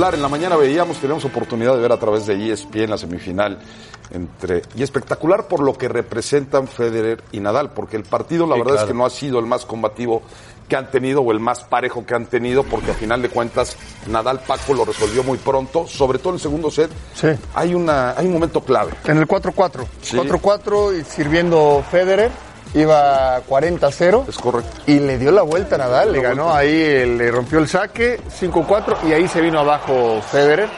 Espectacular, 0.00 0.14
en 0.14 0.22
la 0.22 0.28
mañana 0.28 0.56
veíamos, 0.56 0.96
teníamos 0.96 1.26
oportunidad 1.26 1.74
de 1.74 1.82
ver 1.82 1.92
a 1.92 1.98
través 1.98 2.24
de 2.24 2.50
ESPN 2.50 2.88
la 2.88 2.96
semifinal 2.96 3.58
entre 4.10 4.62
y 4.74 4.82
espectacular 4.82 5.46
por 5.46 5.60
lo 5.60 5.74
que 5.74 5.88
representan 5.88 6.68
Federer 6.68 7.22
y 7.32 7.40
Nadal, 7.40 7.72
porque 7.72 7.98
el 7.98 8.04
partido 8.04 8.46
la 8.46 8.54
Sí, 8.54 8.62
verdad 8.62 8.82
es 8.82 8.88
que 8.88 8.94
no 8.94 9.04
ha 9.04 9.10
sido 9.10 9.38
el 9.38 9.44
más 9.44 9.66
combativo 9.66 10.22
que 10.68 10.76
han 10.76 10.90
tenido 10.90 11.20
o 11.20 11.32
el 11.32 11.38
más 11.38 11.64
parejo 11.64 12.06
que 12.06 12.14
han 12.14 12.24
tenido, 12.24 12.62
porque 12.62 12.92
a 12.92 12.94
final 12.94 13.20
de 13.20 13.28
cuentas 13.28 13.76
Nadal 14.08 14.40
Paco 14.40 14.72
lo 14.72 14.86
resolvió 14.86 15.22
muy 15.22 15.36
pronto, 15.36 15.86
sobre 15.86 16.18
todo 16.18 16.30
en 16.30 16.34
el 16.36 16.40
segundo 16.40 16.70
set. 16.70 16.90
Sí. 17.14 17.28
Hay 17.52 17.74
una 17.74 18.12
hay 18.12 18.24
un 18.24 18.32
momento 18.32 18.62
clave. 18.62 18.92
En 19.04 19.18
el 19.18 19.28
4-4. 19.28 19.84
Sí. 20.00 20.16
4-4 20.16 20.98
y 20.98 21.04
sirviendo 21.04 21.84
Federer. 21.90 22.30
Iba 22.74 23.40
40-0. 23.48 24.28
Es 24.28 24.36
correcto. 24.38 24.70
Y 24.86 24.98
le 25.00 25.18
dio 25.18 25.30
la 25.32 25.42
vuelta 25.42 25.74
a 25.76 25.78
Nadal, 25.78 26.12
le 26.12 26.20
ganó 26.20 26.52
ahí, 26.54 27.06
le 27.16 27.30
rompió 27.30 27.58
el 27.58 27.68
saque, 27.68 28.20
5-4, 28.40 29.08
y 29.08 29.12
ahí 29.12 29.28
se 29.28 29.40
vino 29.40 29.60
abajo 29.60 30.20
Federer. 30.30 30.68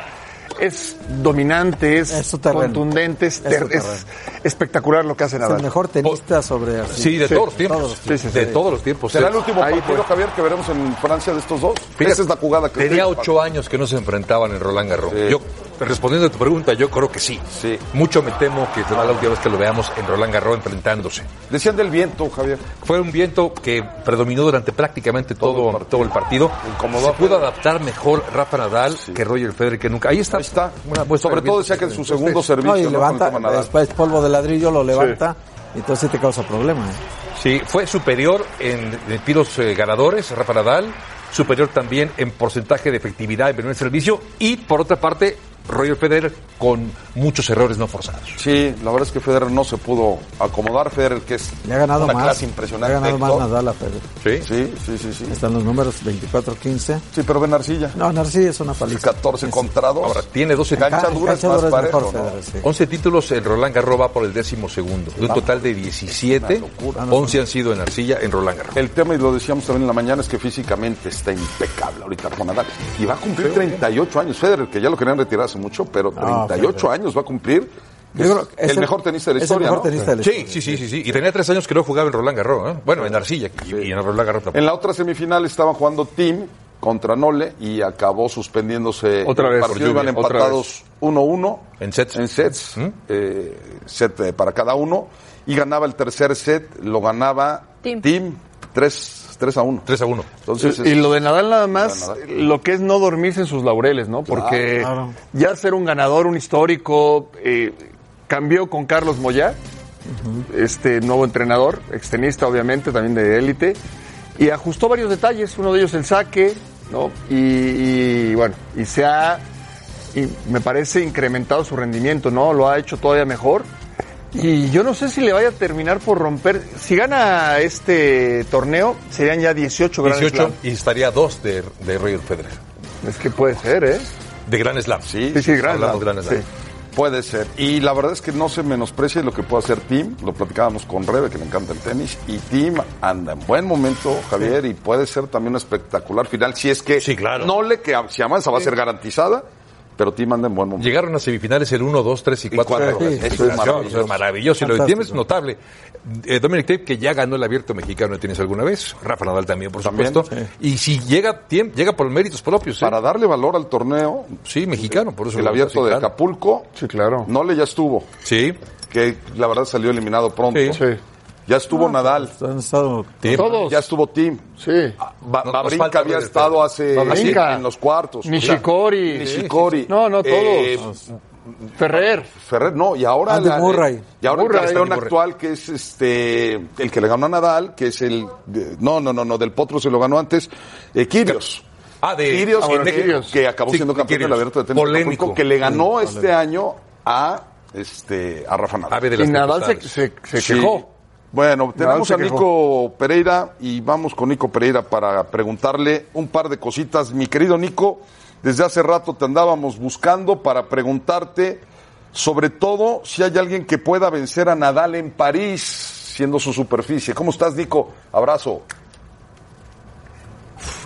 Es 0.60 0.96
dominante, 1.08 1.98
es, 1.98 2.12
Es 2.12 2.30
contundente, 2.42 3.26
es, 3.26 3.42
Es 3.44 3.62
es 3.74 4.06
espectacular 4.44 5.04
lo 5.04 5.16
que 5.16 5.24
hace 5.24 5.36
Es 5.36 5.42
Nadal. 5.42 5.56
el 5.56 5.62
mejor 5.64 5.88
tenista 5.88 6.42
sobre 6.42 6.78
arcilla. 6.78 7.02
Sí, 7.02 7.16
de 7.16 7.28
todos 7.28 7.46
los 7.46 7.54
tiempos. 7.56 7.78
todos 7.78 7.90
los 7.90 7.98
Sí, 7.98 8.18
sí, 8.18 8.32
sí. 8.32 8.38
de 8.38 8.46
todos 8.46 8.72
los 8.72 8.82
tiempos. 8.82 9.12
¿Será 9.12 9.26
Sí. 9.28 9.32
el 9.32 9.38
último 9.38 9.62
Ahí 9.62 9.74
partido, 9.80 9.96
fue. 9.96 10.04
Javier, 10.06 10.28
que 10.36 10.42
veremos 10.42 10.68
en 10.68 10.94
Francia 10.96 11.32
de 11.32 11.38
estos 11.40 11.60
dos? 11.60 11.74
Fíjate, 11.96 12.12
Esa 12.12 12.22
es 12.22 12.28
la 12.28 12.36
jugada 12.36 12.68
que 12.70 12.80
Tenía 12.86 13.08
ocho 13.08 13.40
años 13.40 13.68
que 13.68 13.78
no 13.78 13.86
se 13.86 13.96
enfrentaban 13.96 14.52
en 14.52 14.60
Roland 14.60 14.90
Garros. 14.90 15.10
Sí. 15.12 15.28
Yo, 15.30 15.40
respondiendo 15.86 16.26
a 16.26 16.30
tu 16.30 16.38
pregunta, 16.38 16.72
yo 16.72 16.90
creo 16.90 17.10
que 17.10 17.18
sí. 17.18 17.40
Sí. 17.60 17.78
Mucho 17.92 18.22
me 18.22 18.32
temo 18.32 18.68
que 18.74 18.82
será 18.84 19.04
la 19.04 19.12
última 19.12 19.30
vez 19.30 19.38
que 19.40 19.50
lo 19.50 19.58
veamos 19.58 19.90
en 19.96 20.06
Roland 20.06 20.32
Garros 20.32 20.56
enfrentándose. 20.56 21.22
Decían 21.50 21.76
del 21.76 21.90
viento, 21.90 22.28
Javier. 22.30 22.58
Fue 22.84 23.00
un 23.00 23.10
viento 23.12 23.52
que 23.54 23.82
predominó 24.04 24.42
durante 24.42 24.72
prácticamente 24.72 25.34
Todo 25.34 25.52
todo, 25.54 25.66
el 25.66 25.72
partido. 25.72 25.90
todo 25.90 26.02
el 26.02 26.08
partido. 26.10 26.50
Incomodó 26.74 27.04
Se 27.06 27.10
a 27.10 27.14
pudo 27.14 27.36
adaptar 27.36 27.80
mejor 27.80 28.24
Rafa 28.32 28.56
Nadal 28.58 28.96
que 29.14 29.24
Roger 29.24 29.52
Federer 29.52 29.78
que 29.78 29.88
nunca. 29.88 30.08
Ahí 30.10 30.20
está. 30.20 30.38
Ahí 30.38 30.42
está. 30.42 30.72
Una 30.88 31.04
muestra 31.04 31.30
Sobre 31.30 31.42
todo 31.42 31.58
decía 31.58 31.76
que 31.78 31.84
en 31.84 31.90
su 31.90 32.02
Entonces, 32.02 32.18
segundo 32.18 32.42
servicio. 32.42 32.72
No, 32.72 32.78
y 32.78 32.90
levanta, 32.90 33.30
después 33.30 33.88
polvo 33.88 34.22
de 34.22 34.28
ladrillo 34.28 34.70
lo 34.70 34.82
levanta, 34.84 35.36
y 35.74 35.78
entonces 35.78 36.08
sí 36.08 36.16
te 36.16 36.20
causa 36.20 36.42
problema. 36.42 36.80
¿eh? 36.80 36.94
Sí, 37.40 37.60
fue 37.66 37.86
superior 37.86 38.44
en, 38.58 38.98
en 39.08 39.18
tiros 39.24 39.58
eh, 39.58 39.74
ganadores, 39.74 40.30
Rafa 40.30 40.54
Nadal, 40.54 40.86
superior 41.32 41.68
también 41.68 42.10
en 42.16 42.30
porcentaje 42.30 42.90
de 42.90 42.98
efectividad 42.98 43.50
en 43.50 43.56
primer 43.56 43.74
servicio 43.74 44.20
y 44.38 44.56
por 44.56 44.80
otra 44.80 44.96
parte 45.00 45.36
Roger 45.68 45.96
Federer 45.96 46.32
con 46.58 46.90
muchos 47.14 47.48
errores 47.50 47.76
no 47.78 47.86
forzados. 47.86 48.22
Sí, 48.36 48.74
la 48.84 48.90
verdad 48.90 49.06
es 49.08 49.12
que 49.12 49.20
Federer 49.20 49.50
no 49.50 49.64
se 49.64 49.76
pudo 49.76 50.18
acomodar. 50.38 50.90
Federer, 50.90 51.20
que 51.22 51.34
es 51.36 51.50
Le 51.66 51.74
ha 51.74 51.78
ganado 51.78 52.04
una 52.04 52.12
más. 52.14 52.22
clase 52.24 52.42
Le 52.42 52.48
impresionante. 52.48 52.94
ha 52.96 53.00
ganado 53.00 53.18
más. 53.18 53.38
Nadal 53.38 53.68
a 53.68 53.72
Federer. 53.72 54.00
Sí. 54.22 54.46
Sí, 54.46 54.74
sí, 54.86 54.98
sí, 54.98 55.12
sí. 55.12 55.26
Están 55.32 55.54
los 55.54 55.64
números 55.64 55.96
24-15. 56.04 57.00
Sí, 57.14 57.22
pero 57.26 57.40
ven 57.40 57.52
Arcilla. 57.54 57.90
No, 57.96 58.12
Narcí 58.12 58.40
es 58.44 58.60
una 58.60 58.74
paliza. 58.74 59.00
14 59.12 59.50
contra 59.50 59.92
2. 59.92 60.04
Ahora 60.04 60.22
tiene 60.32 60.54
12 60.54 60.76
Cancha 60.76 61.02
Ca- 61.02 61.10
dura 61.10 61.32
es 61.32 61.40
cancha 61.40 61.62
más 61.62 61.70
parejo, 61.70 61.98
mejor 62.00 62.14
¿no? 62.14 62.20
Federer, 62.24 62.44
sí. 62.44 62.58
11 62.62 62.86
títulos 62.86 63.32
en 63.32 63.44
Roland 63.44 63.74
Garros 63.74 64.00
va 64.00 64.12
por 64.12 64.24
el 64.24 64.32
décimo 64.32 64.68
segundo. 64.68 65.10
De 65.16 65.26
un 65.26 65.34
total 65.34 65.60
de 65.62 65.74
17, 65.74 66.56
Una 66.56 66.66
locura. 66.66 67.06
11 67.10 67.40
han 67.40 67.46
sido 67.46 67.72
en 67.72 67.80
arcilla 67.80 68.18
en 68.20 68.30
Roland 68.30 68.58
Garros. 68.58 68.76
El 68.76 68.90
tema, 68.90 69.14
y 69.14 69.18
lo 69.18 69.32
decíamos 69.32 69.64
también 69.64 69.82
en 69.82 69.86
la 69.88 69.92
mañana, 69.92 70.22
es 70.22 70.28
que 70.28 70.38
físicamente 70.38 71.08
está 71.08 71.32
impecable 71.32 72.04
ahorita 72.04 72.28
Rafa 72.28 72.44
Nadal. 72.44 72.66
Y 72.98 73.04
va 73.04 73.14
a 73.14 73.16
cumplir 73.16 73.52
38 73.52 74.20
años. 74.20 74.36
Federer, 74.38 74.68
que 74.68 74.80
ya 74.80 74.88
lo 74.90 74.96
querían 74.96 75.18
retirar 75.18 75.48
hace 75.52 75.58
mucho, 75.60 75.84
pero 75.84 76.10
38 76.10 76.90
años 76.90 77.16
va 77.16 77.20
a 77.20 77.24
cumplir. 77.24 77.70
Yo 78.14 78.24
Es 78.24 78.30
creo 78.30 78.48
que 78.48 78.64
es 78.66 78.70
el, 78.72 78.80
mejor 78.80 79.02
tenista 79.02 79.30
de 79.32 79.38
la 79.38 79.42
historia, 79.44 79.66
el 79.68 79.70
mejor 79.72 79.84
¿no? 79.86 79.90
tenista 79.90 80.10
de 80.10 80.16
la 80.18 80.22
Sí, 80.22 80.30
historia. 80.30 80.52
sí, 80.52 80.60
sí, 80.60 80.76
sí, 80.76 80.88
sí. 80.88 81.02
Y 81.06 81.12
tenía 81.12 81.32
tres 81.32 81.48
años 81.48 81.66
que 81.66 81.74
no 81.74 81.82
jugaba 81.82 82.08
en 82.08 82.12
Roland 82.12 82.36
Garros, 82.36 82.70
¿eh? 82.76 82.78
Bueno, 82.84 83.06
en 83.06 83.14
arcilla 83.14 83.50
y, 83.66 83.74
y 83.74 83.90
en 83.92 83.96
Roland 84.02 84.26
Garros 84.26 84.42
tampoco. 84.44 84.58
En 84.58 84.66
la 84.66 84.74
otra 84.74 84.92
semifinal 84.92 85.44
estaban 85.46 85.72
jugando 85.74 86.04
Team 86.04 86.46
contra 86.78 87.16
Nole 87.16 87.54
y 87.60 87.80
acabó 87.80 88.28
suspendiéndose 88.28 89.24
Otra 89.26 89.46
el 89.48 89.52
vez, 89.54 89.60
partido. 89.62 89.78
lluvia, 89.88 90.02
Iban 90.02 90.08
empatados 90.08 90.84
1-1 91.00 91.58
En 91.80 91.92
sets. 91.92 92.16
en 92.16 92.28
sets, 92.28 92.76
¿Mm? 92.76 92.86
eh, 93.08 93.58
set 93.86 94.20
eh, 94.20 94.32
para 94.34 94.52
cada 94.52 94.74
uno 94.74 95.08
y 95.46 95.54
ganaba 95.54 95.86
el 95.86 95.94
tercer 95.94 96.36
set, 96.36 96.68
lo 96.82 97.00
ganaba 97.00 97.62
Team. 97.82 98.02
Team 98.02 98.36
3, 98.74 99.21
3 99.42 99.56
a 99.58 99.62
1. 99.62 99.82
3 99.84 100.00
a 100.02 100.06
1. 100.06 100.24
Entonces, 100.38 100.78
y 100.84 100.92
es- 100.92 100.96
lo 100.96 101.10
de 101.12 101.20
Nadal 101.20 101.50
nada 101.50 101.66
más, 101.66 102.06
Lo 102.08 102.14
de 102.14 102.26
Nadal. 102.26 102.48
lo 102.48 102.60
que 102.62 102.72
es 102.74 102.80
no 102.80 102.98
dormirse 103.00 103.40
en 103.40 103.46
sus 103.46 103.64
laureles, 103.64 104.08
¿no? 104.08 104.22
Porque 104.22 104.78
Claro. 104.80 105.12
ya 105.32 105.54
ser 105.56 105.74
un 105.74 105.84
ganador, 105.84 106.26
un 106.28 106.36
histórico, 106.36 107.30
eh, 107.42 107.72
cambió 108.28 108.70
con 108.70 108.86
Carlos 108.86 109.18
Moyá, 109.18 109.54
este 110.56 111.00
nuevo 111.00 111.24
entrenador, 111.24 111.80
extenista 111.92 112.46
obviamente, 112.46 112.92
también 112.92 113.14
de 113.14 113.38
élite, 113.38 113.74
y 114.38 114.50
ajustó 114.50 114.88
varios 114.88 115.10
detalles, 115.10 115.56
uno 115.58 115.72
de 115.72 115.80
ellos 115.80 115.94
el 115.94 116.04
saque, 116.04 116.54
¿no? 116.90 117.10
Y, 117.28 117.34
y, 118.30 118.34
bueno, 118.34 118.54
y 118.76 118.84
se 118.84 119.04
ha, 119.04 119.38
y 120.14 120.26
me 120.50 120.60
parece, 120.60 121.02
incrementado 121.02 121.64
su 121.64 121.76
rendimiento, 121.76 122.30
¿no? 122.30 122.52
Lo 122.52 122.68
ha 122.68 122.78
hecho 122.78 122.96
todavía 122.96 123.24
mejor. 123.24 123.62
Y 124.34 124.70
yo 124.70 124.82
no 124.82 124.94
sé 124.94 125.08
si 125.08 125.20
le 125.20 125.32
vaya 125.32 125.48
a 125.48 125.52
terminar 125.52 125.98
por 126.00 126.18
romper. 126.18 126.62
Si 126.80 126.96
gana 126.96 127.58
este 127.58 128.44
torneo, 128.44 128.96
serían 129.10 129.40
ya 129.40 129.52
18 129.52 130.02
Grand 130.02 130.20
18 130.20 130.36
Slam. 130.36 130.52
y 130.62 130.68
estaría 130.70 131.08
a 131.08 131.10
2 131.10 131.42
de, 131.42 131.62
de 131.84 131.98
Roger 131.98 132.20
Federer. 132.20 132.52
Es 133.06 133.16
que 133.18 133.30
puede 133.30 133.54
ser, 133.56 133.84
¿eh? 133.84 134.00
De 134.48 134.58
Grand 134.58 134.80
Slam. 134.80 135.02
Sí, 135.02 135.32
Sí, 135.34 135.42
sí, 135.42 135.52
Grand 135.56 135.78
Slam. 135.78 135.92
de 135.98 136.04
Grand 136.04 136.22
Slam. 136.22 136.36
Sí. 136.40 136.42
Puede 136.96 137.22
ser. 137.22 137.46
Y 137.56 137.80
la 137.80 137.94
verdad 137.94 138.12
es 138.12 138.20
que 138.20 138.32
no 138.32 138.50
se 138.50 138.62
menosprecia 138.62 139.22
lo 139.22 139.32
que 139.32 139.42
puede 139.42 139.64
hacer 139.64 139.80
Tim. 139.80 140.14
Lo 140.24 140.34
platicábamos 140.34 140.84
con 140.84 141.06
Rebe, 141.06 141.30
que 141.30 141.38
le 141.38 141.44
encanta 141.46 141.72
el 141.72 141.78
tenis. 141.78 142.18
Y 142.28 142.36
Tim 142.38 142.74
anda 143.00 143.32
en 143.32 143.46
buen 143.46 143.64
momento, 143.64 144.18
Javier, 144.30 144.64
y 144.66 144.74
puede 144.74 145.06
ser 145.06 145.26
también 145.26 145.52
un 145.52 145.56
espectacular 145.56 146.26
final. 146.26 146.54
Si 146.54 146.68
es 146.68 146.82
que 146.82 147.00
Sí, 147.00 147.16
claro. 147.16 147.46
no 147.46 147.62
le 147.62 147.80
que 147.80 147.96
si 148.10 148.20
avanza 148.20 148.50
va 148.50 148.58
a 148.58 148.60
ser 148.60 148.76
garantizada, 148.76 149.42
pero 149.96 150.12
Tim 150.12 150.32
anda 150.32 150.48
en 150.48 150.54
buen 150.54 150.68
momento. 150.68 150.88
Llegaron 150.88 151.14
a 151.14 151.18
semifinales 151.18 151.70
el 151.72 151.82
1, 151.82 152.02
2, 152.02 152.22
3 152.22 152.44
y 152.46 152.50
4. 152.50 152.64
cuatro 152.66 152.98
veces. 152.98 153.32
Eso 153.32 153.46
es 153.50 153.56
maravilloso. 153.56 154.00
Es 154.00 154.06
maravilloso. 154.06 154.64
Y 154.64 154.68
lo 154.68 154.74
que 154.74 154.78
Fantástico. 154.78 154.86
tiene 154.86 155.02
es 155.02 155.12
notable. 155.14 155.56
Eh, 156.24 156.40
Dominic 156.40 156.66
Tape, 156.66 156.82
que 156.84 156.98
ya 156.98 157.14
ganó 157.14 157.36
el 157.36 157.42
abierto 157.44 157.74
mexicano 157.74 158.14
de 158.14 158.18
tenis 158.18 158.40
alguna 158.40 158.64
vez. 158.64 158.96
Rafa 159.02 159.24
Nadal 159.24 159.46
también, 159.46 159.70
por 159.70 159.82
También, 159.82 160.12
supuesto. 160.12 160.36
Y 160.60 160.76
si 160.78 160.98
llega, 161.00 161.46
llega 161.48 161.92
por 161.94 162.10
méritos 162.10 162.42
propios. 162.42 162.76
¿eh? 162.78 162.80
Para 162.80 163.00
darle 163.00 163.26
valor 163.26 163.54
al 163.56 163.66
torneo, 163.68 164.26
Sí, 164.44 164.66
mexicano, 164.66 165.12
por 165.12 165.28
eso. 165.28 165.38
el 165.38 165.46
abierto 165.46 165.84
de 165.84 165.92
sí. 165.92 165.96
Acapulco, 165.98 166.64
Sí, 166.74 166.88
claro. 166.88 167.24
no 167.28 167.44
le 167.44 167.54
ya 167.54 167.64
estuvo. 167.64 168.04
Sí. 168.24 168.52
Que 168.90 169.16
la 169.36 169.46
verdad 169.46 169.64
salió 169.64 169.90
eliminado 169.90 170.30
pronto. 170.30 170.58
Sí. 170.60 170.70
Sí. 170.72 170.84
Ya 171.46 171.56
estuvo 171.56 171.88
Nadal. 171.88 172.30
Han 172.40 172.58
estado. 172.58 173.04
Todos. 173.36 173.70
Ya 173.70 173.78
estuvo 173.80 174.06
Tim. 174.08 174.38
Sí. 174.56 174.70
Ba- 175.22 175.42
Babrinka 175.42 175.84
falta 175.84 175.98
había 175.98 176.18
estado 176.18 176.62
hace 176.62 176.94
Babrinka. 176.94 177.54
en 177.56 177.62
los 177.62 177.76
cuartos. 177.76 178.26
Nishikori. 178.26 179.18
Nishikori. 179.18 179.86
No, 179.88 180.08
no, 180.08 180.22
todos. 180.22 180.34
Eh, 180.36 180.78
Ferrer. 181.76 182.22
Ferrer, 182.22 182.72
no, 182.76 182.94
y 182.94 183.04
ahora 183.04 183.34
Andy 183.34 183.48
la- 183.48 183.58
Murray. 183.58 184.00
y 184.20 184.26
ahora 184.28 184.42
Murray. 184.44 184.60
el 184.60 184.64
campeón 184.66 184.92
actual 184.92 185.36
que 185.36 185.52
es 185.52 185.68
este 185.70 186.54
el 186.78 186.90
que 186.90 187.00
le 187.00 187.08
ganó 187.08 187.26
a 187.26 187.28
Nadal, 187.28 187.74
que 187.74 187.88
es 187.88 188.00
el 188.02 188.24
de- 188.46 188.76
no, 188.78 189.00
no, 189.00 189.12
no, 189.12 189.24
no, 189.24 189.36
del 189.38 189.50
Potro 189.50 189.80
se 189.80 189.90
lo 189.90 189.98
ganó 189.98 190.20
antes, 190.20 190.48
eh. 190.94 191.08
Ah, 192.04 192.14
de 192.14 192.30
Kyrgios, 192.30 192.64
Ah, 192.64 192.66
bueno, 192.68 192.84
que, 193.32 193.46
acabó 193.48 193.70
Sí, 193.72 193.78
siendo 193.78 193.94
campeón 193.94 194.20
del 194.22 194.32
abierto 194.32 194.60
de 194.60 194.66
tenis 194.66 194.82
de 194.82 194.88
Polémico. 194.88 195.34
Que 195.34 195.44
le 195.44 195.58
ganó 195.58 196.00
este 196.00 196.32
año 196.32 196.74
a 197.04 197.42
este 197.74 198.44
a 198.48 198.56
Rafa 198.56 198.78
Nadal. 198.78 199.00
De 199.00 199.24
Y 199.24 199.26
Nadal 199.28 199.64
se, 199.64 199.80
se, 199.88 200.12
se 200.22 200.40
Sí. 200.40 200.54
quejó. 200.54 200.91
Bueno, 201.32 201.72
tenemos 201.74 202.10
a 202.10 202.18
Nico 202.18 202.92
Pereira 202.98 203.54
y 203.58 203.80
vamos 203.80 204.14
con 204.14 204.28
Nico 204.28 204.48
Pereira 204.48 204.82
para 204.82 205.24
preguntarle 205.24 206.08
un 206.12 206.28
par 206.28 206.50
de 206.50 206.58
cositas. 206.58 207.10
Mi 207.12 207.26
querido 207.26 207.56
Nico, 207.56 208.00
desde 208.42 208.64
hace 208.64 208.82
rato 208.82 209.14
te 209.14 209.24
andábamos 209.24 209.78
buscando 209.78 210.42
para 210.42 210.68
preguntarte 210.68 211.62
sobre 212.12 212.50
todo 212.50 213.00
si 213.04 213.22
hay 213.22 213.38
alguien 213.38 213.64
que 213.64 213.78
pueda 213.78 214.10
vencer 214.10 214.50
a 214.50 214.54
Nadal 214.54 214.94
en 214.94 215.10
París, 215.10 215.62
siendo 215.62 216.38
su 216.38 216.52
superficie. 216.52 217.14
¿Cómo 217.14 217.30
estás, 217.30 217.54
Nico? 217.54 217.92
Abrazo. 218.12 218.60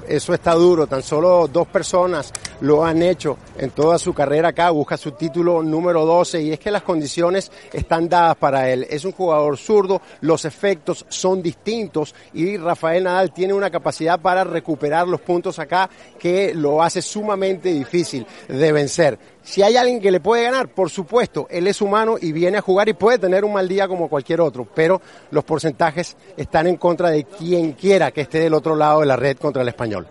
Eso 0.07 0.33
está 0.33 0.55
duro, 0.55 0.87
tan 0.87 1.03
solo 1.03 1.49
dos 1.49 1.67
personas 1.67 2.33
lo 2.61 2.85
han 2.85 3.03
hecho 3.03 3.37
en 3.59 3.71
toda 3.71 3.99
su 3.99 4.13
carrera 4.15 4.49
acá, 4.49 4.71
busca 4.71 4.97
su 4.97 5.13
título 5.13 5.63
número 5.63 6.05
12 6.05 6.43
y 6.43 6.53
es 6.53 6.59
que 6.59 6.71
las 6.71 6.83
condiciones 6.83 7.51
están 7.73 8.09
dadas 8.09 8.37
para 8.37 8.71
él. 8.71 8.87
Es 8.89 9.05
un 9.05 9.13
jugador 9.13 9.57
zurdo, 9.57 10.01
los 10.21 10.45
efectos 10.45 11.05
son 11.09 11.43
distintos 11.43 12.15
y 12.33 12.57
Rafael 12.57 13.05
Nadal 13.05 13.33
tiene 13.33 13.55
una 13.55 13.71
capacidad 13.71 14.21
para 14.21 14.45
recuperar 14.45 15.09
los 15.09 15.21
puntos 15.21 15.59
acá 15.59 15.89
que 16.19 16.55
lo 16.55 16.83
hace 16.83 17.03
sumamente 17.03 17.73
difícil 17.73 18.27
de 18.49 18.73
vencer. 18.73 19.19
Si 19.43 19.63
hay 19.63 19.77
alguien 19.77 20.01
que 20.01 20.11
le 20.11 20.19
puede 20.19 20.43
ganar, 20.43 20.69
por 20.69 20.91
supuesto, 20.91 21.47
él 21.49 21.69
es 21.69 21.81
humano 21.81 22.17
y 22.21 22.33
viene 22.33 22.59
a 22.59 22.63
jugar 22.63 22.89
y 22.89 22.95
puede 22.95 23.19
tener 23.19 23.45
un 23.45 23.53
mal 23.53 23.69
día 23.69 23.87
como 23.87 24.09
cualquier 24.09 24.41
otro, 24.41 24.67
pero 24.75 25.01
los 25.31 25.45
porcentajes 25.45 26.17
están 26.37 26.67
en 26.67 26.77
contra 26.77 27.11
de 27.11 27.25
quien 27.25 27.73
quiera 27.73 28.11
que 28.11 28.23
esté 28.23 28.41
del 28.41 28.55
otro 28.55 28.75
lado 28.75 29.01
de 29.01 29.07
la 29.07 29.17
red 29.17 29.37
contra 29.37 29.63
el 29.63 29.69
español. 29.69 30.09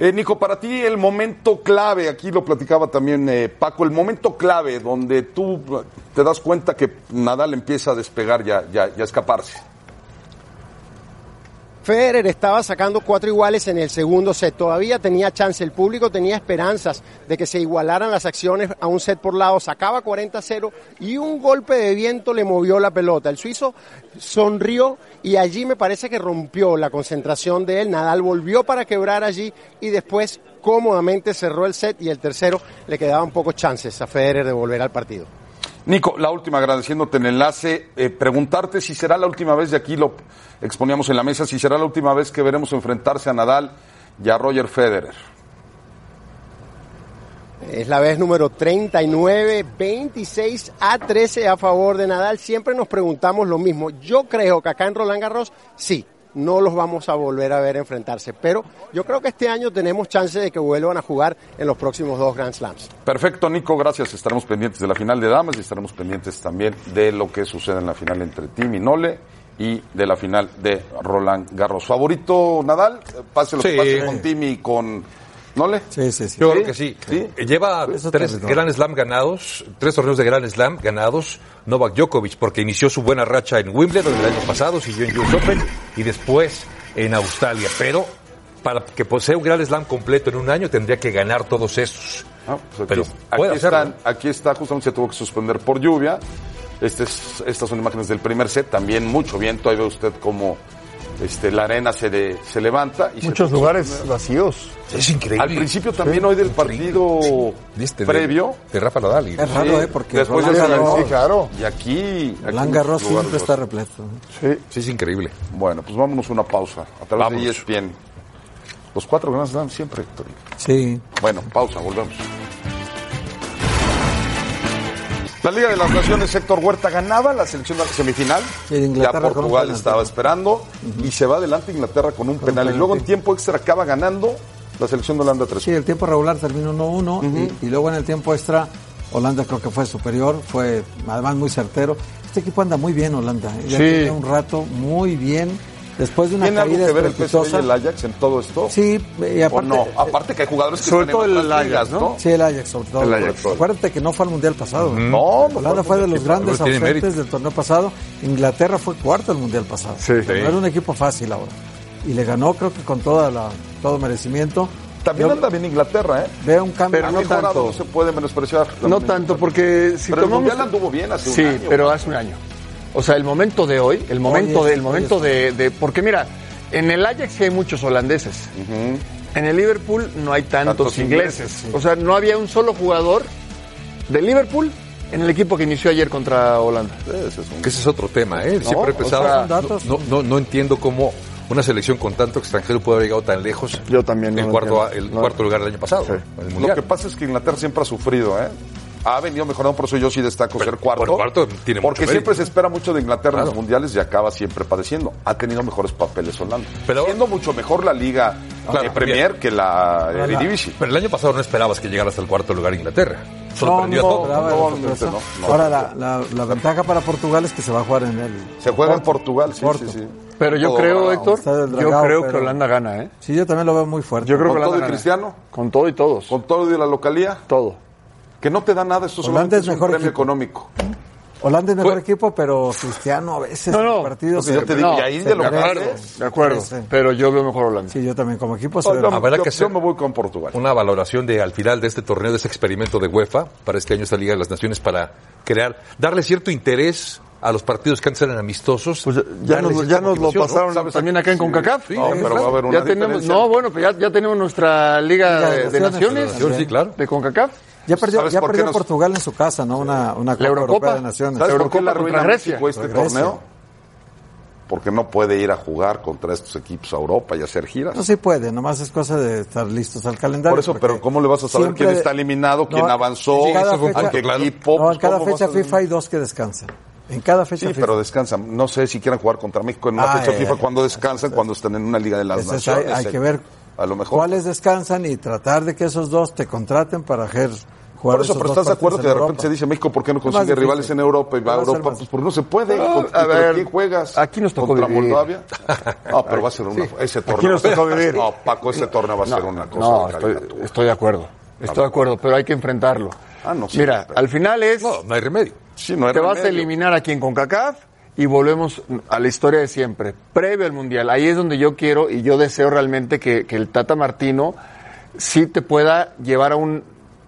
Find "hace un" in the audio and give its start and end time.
171.10-171.34, 171.90-172.14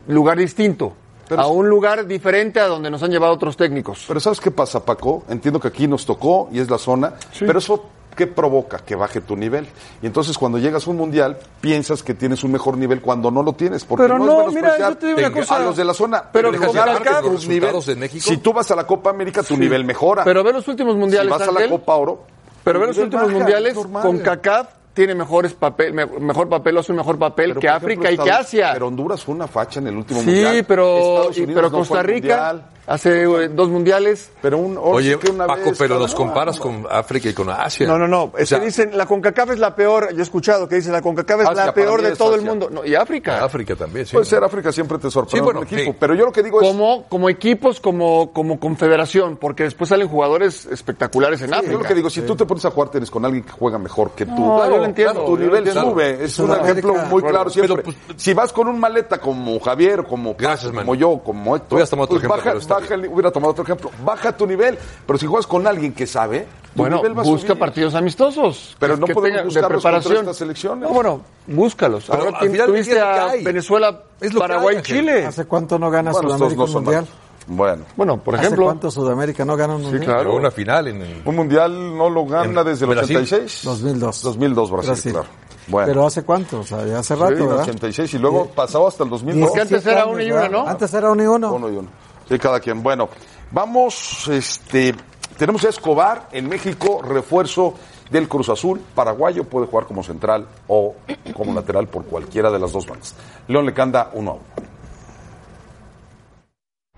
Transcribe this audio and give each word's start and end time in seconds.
lugar 0.09 0.39
distinto, 0.39 0.95
a 1.37 1.47
un 1.47 1.69
lugar 1.69 2.07
diferente 2.07 2.61
a 2.61 2.67
donde 2.67 2.91
nos 2.91 3.03
han 3.03 3.11
llevado 3.11 3.33
otros 3.33 3.57
técnicos. 3.57 4.05
Pero 4.09 4.21
¿sabes 4.21 4.41
qué 4.41 4.51
pasa, 4.51 4.85
Paco? 4.85 5.25
Entiendo 5.29 5.61
que 5.61 5.69
aquí 5.69 5.87
nos 5.87 6.05
tocó 6.05 6.49
y 6.53 6.59
es 6.61 6.69
la 6.71 6.79
zona, 6.79 7.15
pero 7.39 7.59
eso 7.59 7.85
¿qué 8.17 8.27
provoca? 8.27 8.79
Que 8.79 8.95
baje 8.97 9.21
tu 9.21 9.37
nivel. 9.37 9.67
Y 10.03 10.07
entonces 10.07 10.37
cuando 10.37 10.59
llegas 10.59 10.87
a 10.87 10.91
un 10.91 10.97
mundial, 10.97 11.39
piensas 11.61 12.03
que 12.03 12.15
tienes 12.15 12.43
un 12.45 12.53
mejor 12.53 12.77
nivel 12.77 13.01
cuando 13.01 13.31
no 13.31 13.43
lo 13.43 13.53
tienes. 13.53 13.85
Porque 13.85 14.03
Pero 14.03 14.19
no, 14.19 14.27
no, 14.27 14.49
es 14.49 14.55
mira, 14.55 14.79
yo 14.79 14.97
te 14.97 15.07
digo 15.07 15.19
una 15.19 15.33
cosa. 15.33 15.57
a 15.57 15.61
los 15.61 15.77
de 15.77 15.85
la 15.85 15.95
zona. 15.95 16.25
Pero 16.33 16.51
los 16.51 16.61
resultados 16.61 17.87
de 17.87 17.97
México. 17.97 18.25
Si 18.29 18.37
tú 18.39 18.53
vas 18.53 18.71
a 18.71 18.77
la 18.77 18.87
Copa 18.87 19.11
América, 19.11 19.43
tu 19.43 19.57
nivel 19.57 19.85
mejora. 19.85 20.25
Pero 20.25 20.43
ve 20.43 20.53
los 20.53 20.67
últimos 20.69 20.97
mundiales, 20.97 21.33
si 21.33 21.39
vas 21.39 21.49
a 21.49 21.53
la. 21.53 21.69
Copa 21.69 21.95
Oro, 21.95 22.25
Pero 22.65 22.81
ve 22.81 22.89
los 22.89 22.99
últimos 22.99 23.27
baja, 23.27 23.39
mundiales, 23.39 23.75
normal. 23.75 24.03
con 24.03 24.19
CACAF 24.19 24.80
tiene 24.95 25.15
mejores 25.15 25.53
papel, 25.55 25.93
me- 25.95 26.07
mejor 26.07 26.49
papel, 26.49 26.77
hace 26.79 26.93
un 26.93 26.99
mejor 26.99 27.19
papel 27.19 27.51
Pero, 27.51 27.61
que 27.61 27.69
África 27.69 28.09
ejemplo, 28.09 28.25
y 28.25 28.29
que 28.29 28.33
Asia. 28.33 28.71
Pero 28.73 28.89
Honduras 28.89 29.23
fue 29.25 29.35
una 29.35 29.47
facha 29.47 29.81
en 29.81 29.87
el 29.87 29.97
último 29.97 30.21
sí, 30.21 30.27
mundial. 30.27 30.65
pero, 30.67 30.99
Estados 30.99 31.39
y- 31.39 31.43
Unidos 31.43 31.55
pero 31.63 31.71
no 31.71 31.79
Costa 31.79 32.03
Rica. 32.03 32.63
Hace 32.87 33.23
eh, 33.23 33.49
dos 33.49 33.69
mundiales. 33.69 34.31
Pero 34.43 34.59
un 34.59 34.79
Oye, 34.81 35.13
sí 35.15 35.19
que 35.19 35.31
una 35.31 35.47
Paco, 35.47 35.71
vez 35.71 35.79
pero 35.79 35.99
los 35.99 36.15
comparas 36.15 36.59
con 36.59 36.87
África 36.91 37.29
y 37.29 37.35
con 37.35 37.49
Asia. 37.51 37.87
No, 37.87 37.99
no, 37.99 38.07
no. 38.09 38.33
Es 38.37 38.45
O 38.45 38.47
sea, 38.47 38.59
que 38.61 38.67
dicen, 38.67 38.97
la 38.97 39.07
CONCACAF 39.07 39.51
es 39.51 39.59
la 39.59 39.75
peor. 39.75 40.13
Yo 40.13 40.21
he 40.21 40.23
escuchado 40.23 40.69
que 40.69 40.77
dicen, 40.77 40.93
la 40.93 41.03
CONCACAF 41.03 41.41
es 41.43 41.49
Asia, 41.49 41.67
la 41.67 41.75
peor 41.75 42.03
de 42.03 42.17
todo 42.17 42.35
el 42.35 42.43
mundo. 42.43 42.69
No, 42.71 42.85
y 42.85 42.95
África. 42.95 43.45
África 43.45 43.75
también, 43.77 44.07
sí. 44.07 44.13
Puede 44.13 44.27
ser 44.27 44.43
África 44.45 44.73
siempre 44.73 44.99
te 44.99 45.11
sorprende 45.11 45.39
Sí, 45.39 45.45
bueno, 45.45 45.61
un 45.61 45.67
equipo. 45.67 45.93
sí. 45.93 45.97
Pero 45.99 46.15
yo 46.15 46.25
lo 46.27 46.33
que 46.33 46.43
digo 46.43 46.61
es. 46.61 46.67
Como, 46.69 47.05
como 47.09 47.29
equipos, 47.29 47.81
como, 47.81 48.33
como 48.33 48.59
confederación, 48.61 49.37
porque 49.37 49.65
después 49.65 49.89
salen 49.89 50.09
jugadores 50.09 50.67
espectaculares 50.67 51.41
en 51.43 51.51
Yo 51.51 51.57
África. 51.57 51.73
lo 51.79 51.85
que 51.85 51.95
digo, 51.95 52.11
si 52.11 52.23
tú 52.23 52.35
te 52.37 52.47
pones 52.47 52.65
a 52.65 52.71
jugar 52.71 52.91
tenis 52.91 53.11
con 53.11 53.25
alguien 53.25 53.45
que 53.45 53.51
juega 53.53 53.79
mejor 53.79 54.11
que 54.13 54.27
tú, 54.27 54.33
No, 54.35 54.65
yo 54.69 54.79
lo 54.79 54.85
entiendo, 54.85 55.21
tu 55.25 55.27
yo 55.27 55.37
lo 55.37 55.39
nivel 55.45 55.67
entiendo. 55.69 55.91
sube. 55.93 56.25
Es 56.25 56.39
un 56.39 56.51
ejemplo 56.53 56.95
muy 57.09 57.23
claro, 57.23 57.51
siempre. 57.51 57.83
pero, 57.85 57.97
si 58.17 58.35
vas 58.35 58.53
con 58.53 58.69
un 58.69 58.79
maleta 58.81 59.19
como 59.19 59.59
Javier, 59.61 60.05
como 60.05 60.35
Gracias, 60.39 60.73
como 60.73 60.95
yo, 60.95 61.21
como 61.25 61.57
Héctor, 61.57 61.79
pues 61.79 61.93
ejemplo, 61.93 62.29
baja, 62.29 62.55
baja 62.75 62.95
el- 62.95 63.09
hubiera 63.09 63.31
tomado 63.31 63.53
otro 63.53 63.65
ejemplo. 63.65 63.91
Baja 64.05 64.37
tu 64.37 64.47
nivel. 64.47 64.79
Pero 65.07 65.19
si 65.19 65.27
juegas 65.27 65.47
con 65.47 65.67
alguien 65.67 65.93
que 65.93 66.07
sabe, 66.07 66.47
tu 66.75 66.83
Bueno, 66.83 66.97
nivel 66.97 67.17
va 67.19 67.23
a 67.23 67.25
busca 67.25 67.49
subir. 67.49 67.59
partidos 67.59 67.95
amistosos. 67.95 68.77
Pero 68.79 68.95
que- 68.95 69.01
no 69.01 69.07
que 69.07 69.15
podemos 69.15 69.43
contra 69.55 69.69
preparación. 69.69 70.17
estas 70.19 70.37
selecciones. 70.37 70.89
No, 70.89 70.95
bueno, 70.95 71.21
búscalos. 71.47 72.05
Pero 72.09 72.23
Ahora 72.25 72.39
al 72.39 72.43
tien- 72.47 72.53
final 72.53 72.67
tuviste 72.69 72.93
es 72.93 72.99
lo 73.01 73.05
que 73.05 73.11
a. 73.41 73.45
Venezuela, 73.45 74.03
Es 74.21 74.33
lo 74.35 74.41
que 74.41 74.47
Paraguay, 74.49 74.77
hay. 74.77 74.83
Chile. 74.83 75.27
¿Hace 75.27 75.45
cuánto 75.47 75.79
no 75.79 75.91
gana 75.91 76.11
Bueno, 76.13 76.29
estos 76.29 76.39
Sudamérica 76.39 76.59
no 76.59 76.65
un 76.65 76.73
son 76.73 76.85
mundial? 76.85 77.07
Bueno, 77.47 77.85
Bueno, 77.97 78.17
por 78.23 78.35
¿Hace 78.35 78.45
ejemplo, 78.45 78.67
cuánto 78.67 78.91
Sudamérica 78.93 79.45
no 79.45 79.57
gana 79.57 79.75
un 79.75 79.83
mundial? 79.83 80.05
claro. 80.05 80.21
Llegó 80.23 80.33
a 80.35 80.37
una 80.37 80.51
final 80.53 80.89
en 80.89 81.03
el- 81.03 81.23
un 81.25 81.35
mundial 81.35 81.97
no 81.97 82.09
lo 82.09 82.25
gana 82.27 82.61
En 82.61 82.67
desde 82.67 82.85
el 82.85 82.91
Brasil. 82.95 83.17
86. 83.17 83.61
2002. 83.65 84.23
2002 84.23 84.71
Brasil, 84.71 84.89
Brasil. 84.91 85.13
claro. 85.13 85.27
Bueno. 85.67 85.87
Pero 85.89 86.07
¿hace 86.07 86.23
cuánto? 86.23 86.61
O 86.61 86.65
sea, 86.65 86.85
ya 86.85 86.99
hace 86.99 87.15
Sí, 87.15 87.21
rato, 87.21 87.33
en 87.33 87.39
el 87.43 87.47
¿verdad? 87.49 87.63
86 87.63 88.15
y 88.15 88.19
luego 88.19 88.47
pasado 88.47 88.87
hasta 88.89 89.05
el 89.05 89.11
2002. 89.11 89.49
Porque 89.49 89.63
antes 89.63 89.87
era 89.87 90.07
uno 90.07 90.23
y 90.23 90.31
uno, 90.33 90.49
¿no? 90.49 90.67
Antes 90.69 90.95
era 90.95 91.11
uno 91.11 91.23
y 91.23 91.27
uno. 91.27 91.53
Uno 91.55 91.69
y 91.71 91.77
uno. 91.77 91.89
Sí, 92.31 92.39
cada 92.39 92.61
quien. 92.61 92.81
Bueno, 92.81 93.09
vamos, 93.51 94.29
este, 94.29 94.95
tenemos 95.37 95.65
a 95.65 95.69
Escobar 95.69 96.29
en 96.31 96.49
México, 96.49 97.03
refuerzo 97.03 97.75
del 98.09 98.29
Cruz 98.29 98.49
Azul. 98.51 98.81
Paraguayo 98.95 99.43
puede 99.43 99.67
jugar 99.67 99.87
como 99.87 100.05
central 100.05 100.47
o 100.69 100.95
como 101.35 101.53
lateral 101.53 101.89
por 101.89 102.05
cualquiera 102.05 102.49
de 102.53 102.61
las 102.61 102.71
dos 102.71 102.87
bandas. 102.87 103.17
León 103.49 103.67
le 103.67 103.75
canta 103.75 104.11
uno 104.13 104.31
a 104.31 104.35
uno. 104.35 104.43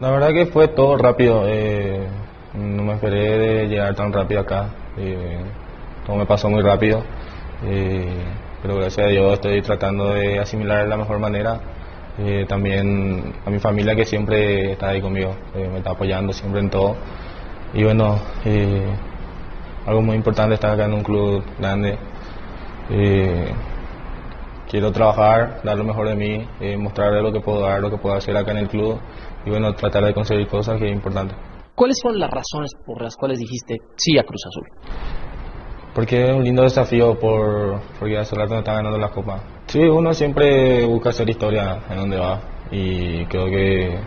La 0.00 0.10
verdad 0.10 0.34
que 0.34 0.44
fue 0.44 0.68
todo 0.68 0.98
rápido. 0.98 1.44
eh, 1.46 2.06
no 2.52 2.82
me 2.82 2.92
esperé 2.92 3.38
de 3.38 3.68
llegar 3.68 3.94
tan 3.94 4.12
rápido 4.12 4.40
acá. 4.42 4.68
eh, 4.98 5.42
todo 6.04 6.16
me 6.16 6.26
pasó 6.26 6.50
muy 6.50 6.60
rápido. 6.60 7.02
eh, 7.64 8.22
pero 8.60 8.76
gracias 8.76 9.06
a 9.06 9.08
Dios 9.10 9.32
estoy 9.32 9.62
tratando 9.62 10.10
de 10.12 10.38
asimilar 10.38 10.82
de 10.82 10.88
la 10.88 10.98
mejor 10.98 11.18
manera. 11.18 11.58
Eh, 12.18 12.44
también 12.46 13.32
a 13.44 13.50
mi 13.50 13.58
familia 13.58 13.94
que 13.94 14.04
siempre 14.04 14.72
está 14.72 14.88
ahí 14.88 15.00
conmigo, 15.00 15.34
eh, 15.54 15.68
me 15.70 15.78
está 15.78 15.92
apoyando 15.92 16.32
siempre 16.32 16.60
en 16.60 16.70
todo. 16.70 16.94
Y 17.72 17.84
bueno, 17.84 18.18
eh, 18.44 18.86
algo 19.86 20.02
muy 20.02 20.16
importante 20.16 20.54
estar 20.54 20.72
acá 20.72 20.84
en 20.84 20.92
un 20.92 21.02
club 21.02 21.42
grande. 21.58 21.98
Quiero 24.68 24.92
trabajar, 24.92 25.60
dar 25.64 25.76
lo 25.76 25.84
mejor 25.84 26.08
de 26.08 26.14
mí, 26.14 26.76
mostrarle 26.78 27.22
lo 27.22 27.32
que 27.32 27.40
puedo 27.40 27.60
dar, 27.60 27.80
lo 27.80 27.90
que 27.90 27.96
puedo 27.96 28.14
hacer 28.14 28.36
acá 28.36 28.52
en 28.52 28.58
el 28.58 28.68
club 28.68 28.98
y 29.44 29.50
bueno, 29.50 29.72
tratar 29.74 30.04
de 30.04 30.14
conseguir 30.14 30.46
cosas 30.46 30.78
que 30.78 30.86
es 30.86 30.92
importante. 30.92 31.34
¿Cuáles 31.74 32.00
fueron 32.02 32.20
las 32.20 32.30
razones 32.30 32.70
por 32.84 33.02
las 33.02 33.16
cuales 33.16 33.38
dijiste 33.38 33.78
sí 33.96 34.18
a 34.18 34.22
Cruz 34.22 34.42
Azul? 34.46 34.68
Porque 35.94 36.30
es 36.30 36.34
un 36.34 36.42
lindo 36.42 36.62
desafío 36.62 37.18
por, 37.18 37.80
porque 37.98 38.16
hace 38.16 38.34
rato 38.34 38.54
no 38.54 38.60
está 38.60 38.74
ganando 38.74 38.98
la 38.98 39.10
copa. 39.10 39.40
Sí, 39.66 39.80
uno 39.80 40.14
siempre 40.14 40.84
busca 40.86 41.10
hacer 41.10 41.28
historia 41.28 41.80
en 41.90 41.96
donde 41.96 42.18
va 42.18 42.40
y 42.70 43.24
creo 43.26 43.46
que 43.46 43.98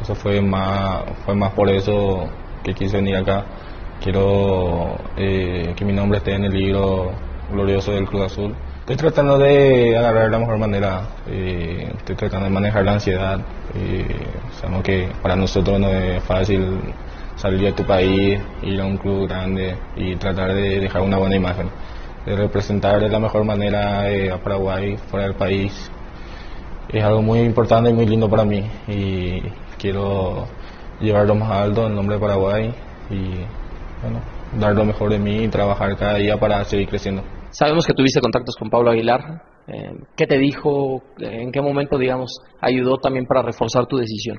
eso 0.00 0.14
fue 0.14 0.40
más, 0.40 1.02
fue 1.24 1.34
más 1.34 1.52
por 1.52 1.68
eso 1.68 2.28
que 2.62 2.72
quise 2.72 2.96
venir 2.96 3.16
acá. 3.16 3.44
Quiero 4.02 4.96
eh, 5.16 5.72
que 5.76 5.84
mi 5.84 5.92
nombre 5.92 6.18
esté 6.18 6.34
en 6.34 6.44
el 6.44 6.52
libro 6.52 7.10
glorioso 7.50 7.92
del 7.92 8.06
Cruz 8.06 8.22
Azul. 8.22 8.54
Estoy 8.80 8.96
tratando 8.96 9.38
de 9.38 9.96
agarrar 9.96 10.30
la 10.30 10.38
mejor 10.38 10.58
manera, 10.58 11.02
eh, 11.26 11.90
estoy 11.96 12.16
tratando 12.16 12.44
de 12.44 12.50
manejar 12.50 12.84
la 12.84 12.92
ansiedad. 12.92 13.40
eh, 13.74 14.06
sabemos 14.60 14.82
que 14.82 15.08
para 15.22 15.34
nosotros 15.36 15.80
no 15.80 15.88
es 15.88 16.22
fácil 16.22 16.80
salir 17.44 17.60
de 17.60 17.72
tu 17.72 17.84
país, 17.84 18.40
ir 18.62 18.80
a 18.80 18.86
un 18.86 18.96
club 18.96 19.28
grande 19.28 19.76
y 19.96 20.16
tratar 20.16 20.54
de 20.54 20.80
dejar 20.80 21.02
una 21.02 21.18
buena 21.18 21.36
imagen, 21.36 21.68
de 22.24 22.36
representar 22.36 22.98
de 22.98 23.10
la 23.10 23.20
mejor 23.20 23.44
manera 23.44 24.10
eh, 24.10 24.32
a 24.32 24.38
Paraguay 24.38 24.96
fuera 25.10 25.26
del 25.26 25.34
país. 25.34 25.70
Es 26.88 27.04
algo 27.04 27.20
muy 27.20 27.40
importante 27.40 27.90
y 27.90 27.92
muy 27.92 28.06
lindo 28.06 28.30
para 28.30 28.46
mí 28.46 28.64
y 28.88 29.42
quiero 29.78 30.46
llevarlo 31.02 31.34
más 31.34 31.50
alto 31.50 31.86
en 31.86 31.94
nombre 31.94 32.14
de 32.14 32.20
Paraguay 32.22 32.74
y 33.10 33.20
bueno, 34.00 34.22
dar 34.58 34.74
lo 34.74 34.86
mejor 34.86 35.10
de 35.10 35.18
mí 35.18 35.44
y 35.44 35.48
trabajar 35.48 35.94
cada 35.98 36.14
día 36.14 36.38
para 36.38 36.64
seguir 36.64 36.88
creciendo. 36.88 37.22
Sabemos 37.50 37.86
que 37.86 37.92
tuviste 37.92 38.22
contactos 38.22 38.56
con 38.56 38.70
Pablo 38.70 38.90
Aguilar. 38.90 39.20
eh, 39.66 39.92
¿Qué 40.16 40.26
te 40.26 40.38
dijo? 40.38 41.02
¿En 41.18 41.52
qué 41.52 41.60
momento, 41.60 41.98
digamos, 41.98 42.30
ayudó 42.62 42.96
también 42.96 43.26
para 43.26 43.42
reforzar 43.42 43.84
tu 43.84 43.98
decisión? 43.98 44.38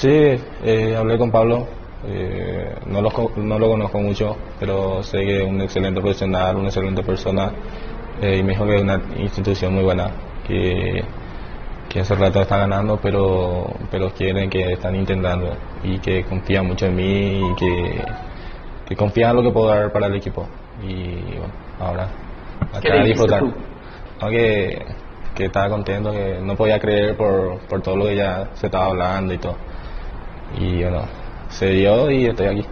Sí, 0.00 0.08
eh, 0.08 0.96
hablé 0.96 1.18
con 1.18 1.30
Pablo, 1.30 1.66
eh, 2.08 2.74
no, 2.86 3.02
lo, 3.02 3.10
no 3.36 3.58
lo 3.58 3.68
conozco 3.68 3.98
mucho, 3.98 4.34
pero 4.58 5.02
sé 5.02 5.18
que 5.18 5.42
es 5.42 5.46
un 5.46 5.60
excelente 5.60 6.00
profesional, 6.00 6.56
una 6.56 6.68
excelente 6.68 7.02
persona, 7.02 7.52
eh, 8.22 8.38
y 8.38 8.42
me 8.42 8.54
dijo 8.54 8.64
que 8.64 8.76
es 8.76 8.82
una 8.82 8.98
institución 9.18 9.74
muy 9.74 9.84
buena, 9.84 10.10
que, 10.48 11.04
que 11.86 12.00
hace 12.00 12.14
rato 12.14 12.40
está 12.40 12.56
ganando, 12.56 12.98
pero, 13.02 13.66
pero 13.90 14.08
quieren 14.14 14.48
que 14.48 14.72
están 14.72 14.94
intentando, 14.94 15.52
y 15.84 15.98
que 15.98 16.24
confían 16.24 16.66
mucho 16.66 16.86
en 16.86 16.96
mí, 16.96 17.50
y 17.50 17.54
que, 17.56 18.02
que 18.88 18.96
confían 18.96 19.32
en 19.32 19.36
lo 19.36 19.42
que 19.42 19.50
puedo 19.50 19.66
dar 19.66 19.92
para 19.92 20.06
el 20.06 20.14
equipo. 20.14 20.46
Y 20.82 21.12
bueno, 21.36 21.52
ahora, 21.78 22.08
¿Qué 22.80 22.88
acá 22.88 23.02
a 23.02 23.04
disfrutar. 23.04 23.40
tú? 23.40 23.52
No, 24.22 24.30
que, 24.30 24.82
que 25.34 25.44
estaba 25.44 25.68
contento, 25.68 26.10
que 26.10 26.38
no 26.42 26.56
podía 26.56 26.78
creer 26.78 27.18
por, 27.18 27.58
por 27.68 27.82
todo 27.82 27.96
lo 27.96 28.06
que 28.06 28.16
ya 28.16 28.48
se 28.54 28.64
estaba 28.64 28.86
hablando 28.86 29.34
y 29.34 29.38
todo. 29.38 29.56
Y 30.58 30.82
bueno, 30.82 31.06
se 31.48 31.66
dio 31.66 32.10
y 32.10 32.26
estoy 32.26 32.46
aquí. 32.46 32.66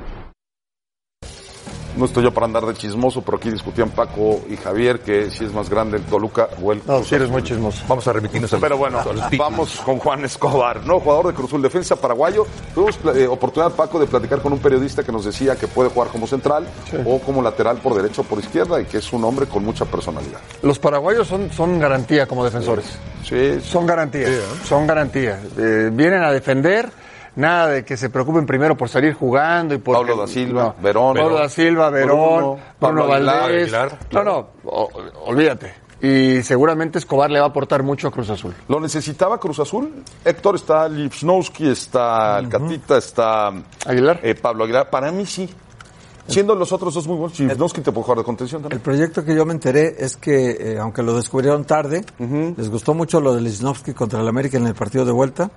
No 1.97 2.05
estoy 2.05 2.23
yo 2.23 2.33
para 2.33 2.47
andar 2.47 2.65
de 2.65 2.75
chismoso, 2.75 3.23
pero 3.23 3.39
aquí 3.39 3.51
discutían 3.51 3.91
Paco 3.91 4.43
y 4.49 4.57
Javier 4.57 5.01
que 5.01 5.31
si 5.31 5.45
es 5.45 5.53
más 5.53 5.69
grande 5.69 5.97
el 5.97 6.05
Toluca 6.05 6.49
o 6.63 6.71
el 6.71 6.81
No, 6.87 7.03
si 7.03 7.17
eres 7.17 7.29
muy 7.29 7.43
chismoso. 7.43 7.85
Vamos 7.89 8.07
a 8.07 8.13
remitirnos 8.13 8.53
al 8.53 8.61
Pero 8.61 8.77
bueno, 8.79 9.01
vamos 9.37 9.81
con 9.81 9.99
Juan 9.99 10.25
Escobar, 10.25 10.87
¿no? 10.87 11.01
Jugador 11.01 11.27
de 11.29 11.33
Cruzul, 11.35 11.61
defensa 11.61 11.97
paraguayo. 11.97 12.47
Tuvimos 12.73 13.01
eh, 13.17 13.27
oportunidad, 13.27 13.73
Paco, 13.75 13.99
de 13.99 14.07
platicar 14.07 14.41
con 14.41 14.53
un 14.53 14.61
periodista 14.61 15.03
que 15.03 15.11
nos 15.11 15.25
decía 15.25 15.57
que 15.57 15.67
puede 15.67 15.91
jugar 15.91 16.09
como 16.11 16.29
central 16.29 16.69
o 17.05 17.19
como 17.19 17.43
lateral 17.43 17.79
por 17.79 17.95
derecha 17.95 18.21
o 18.21 18.25
por 18.25 18.39
izquierda 18.39 18.81
y 18.81 18.85
que 18.85 18.99
es 18.99 19.13
un 19.13 19.25
hombre 19.25 19.47
con 19.47 19.65
mucha 19.65 19.85
personalidad. 19.85 20.39
Los 20.63 20.79
paraguayos 20.79 21.27
son, 21.27 21.51
son 21.51 21.81
garantía 21.81 22.27
como 22.27 22.45
defensores. 22.45 22.97
Sí, 23.25 23.61
Son 23.61 23.87
garantía, 23.87 24.29
son 24.65 24.87
garantía. 24.87 25.41
Eh, 25.59 25.91
vienen 25.93 26.23
a 26.23 26.31
defender, 26.31 26.91
nada 27.39 27.69
de 27.69 27.85
que 27.85 27.97
se 27.97 28.11
preocupen 28.11 28.45
primero 28.47 28.77
por 28.77 28.89
salir 28.89 29.15
jugando 29.15 29.75
y 29.75 29.79
por 29.79 29.95
Pablo 29.97 30.17
da 30.17 30.27
Silva, 30.27 30.75
Verón. 30.83 31.17
Pablo 31.17 31.37
da 31.39 31.49
Silva, 31.49 31.91
Verón, 31.91 32.59
Pablo 32.79 33.13
Aguilar, 33.13 33.41
Valdés. 33.43 33.63
Aguilar, 33.73 33.99
No, 34.13 34.25
no, 34.25 34.49
o- 34.65 34.91
olvídate. 35.27 35.75
Y 36.01 36.43
seguramente 36.43 36.99
Escobar 36.99 37.29
le 37.31 37.41
va 37.41 37.47
a 37.47 37.49
aportar 37.49 37.83
mucho 37.83 38.07
a 38.09 38.11
Cruz 38.13 38.31
Azul. 38.31 38.55
¿Lo 38.69 38.79
necesitaba 38.79 39.39
Cruz 39.41 39.59
Azul? 39.59 40.05
Héctor 40.25 40.55
está 40.55 40.89
Lipsnowski, 40.89 41.69
está 41.71 42.39
el 42.39 42.49
Catita, 42.49 42.99
está 42.99 43.53
Aguilar. 43.85 44.21
eh, 44.23 44.35
Pablo 44.37 44.65
Aguilar. 44.65 44.91
Para 44.91 45.11
mí 45.11 45.27
sí. 45.27 45.49
Siendo 46.29 46.55
los 46.55 46.71
otros 46.73 46.93
dos 46.93 47.07
muy 47.09 47.17
buenos, 47.17 47.41
Lipsnowski 47.41 47.81
te 47.81 47.91
puede 47.91 48.05
jugar 48.05 48.19
de 48.19 48.25
contención 48.25 48.61
también. 48.63 48.79
El 48.79 48.83
proyecto 48.85 49.25
que 49.25 49.35
yo 49.35 49.47
me 49.47 49.55
enteré 49.55 49.97
es 49.99 50.17
que, 50.19 50.51
eh, 50.75 50.79
aunque 50.79 51.03
lo 51.03 51.15
descubrieron 51.17 51.65
tarde, 51.65 52.05
les 52.19 52.69
gustó 52.71 52.93
mucho 52.95 53.19
lo 53.21 53.35
de 53.35 53.41
Lisnowski 53.41 53.95
contra 53.95 54.21
el 54.21 54.29
América 54.29 54.59
en 54.59 54.67
el 54.67 54.75
partido 54.75 55.05
de 55.07 55.13
vuelta 55.13 55.51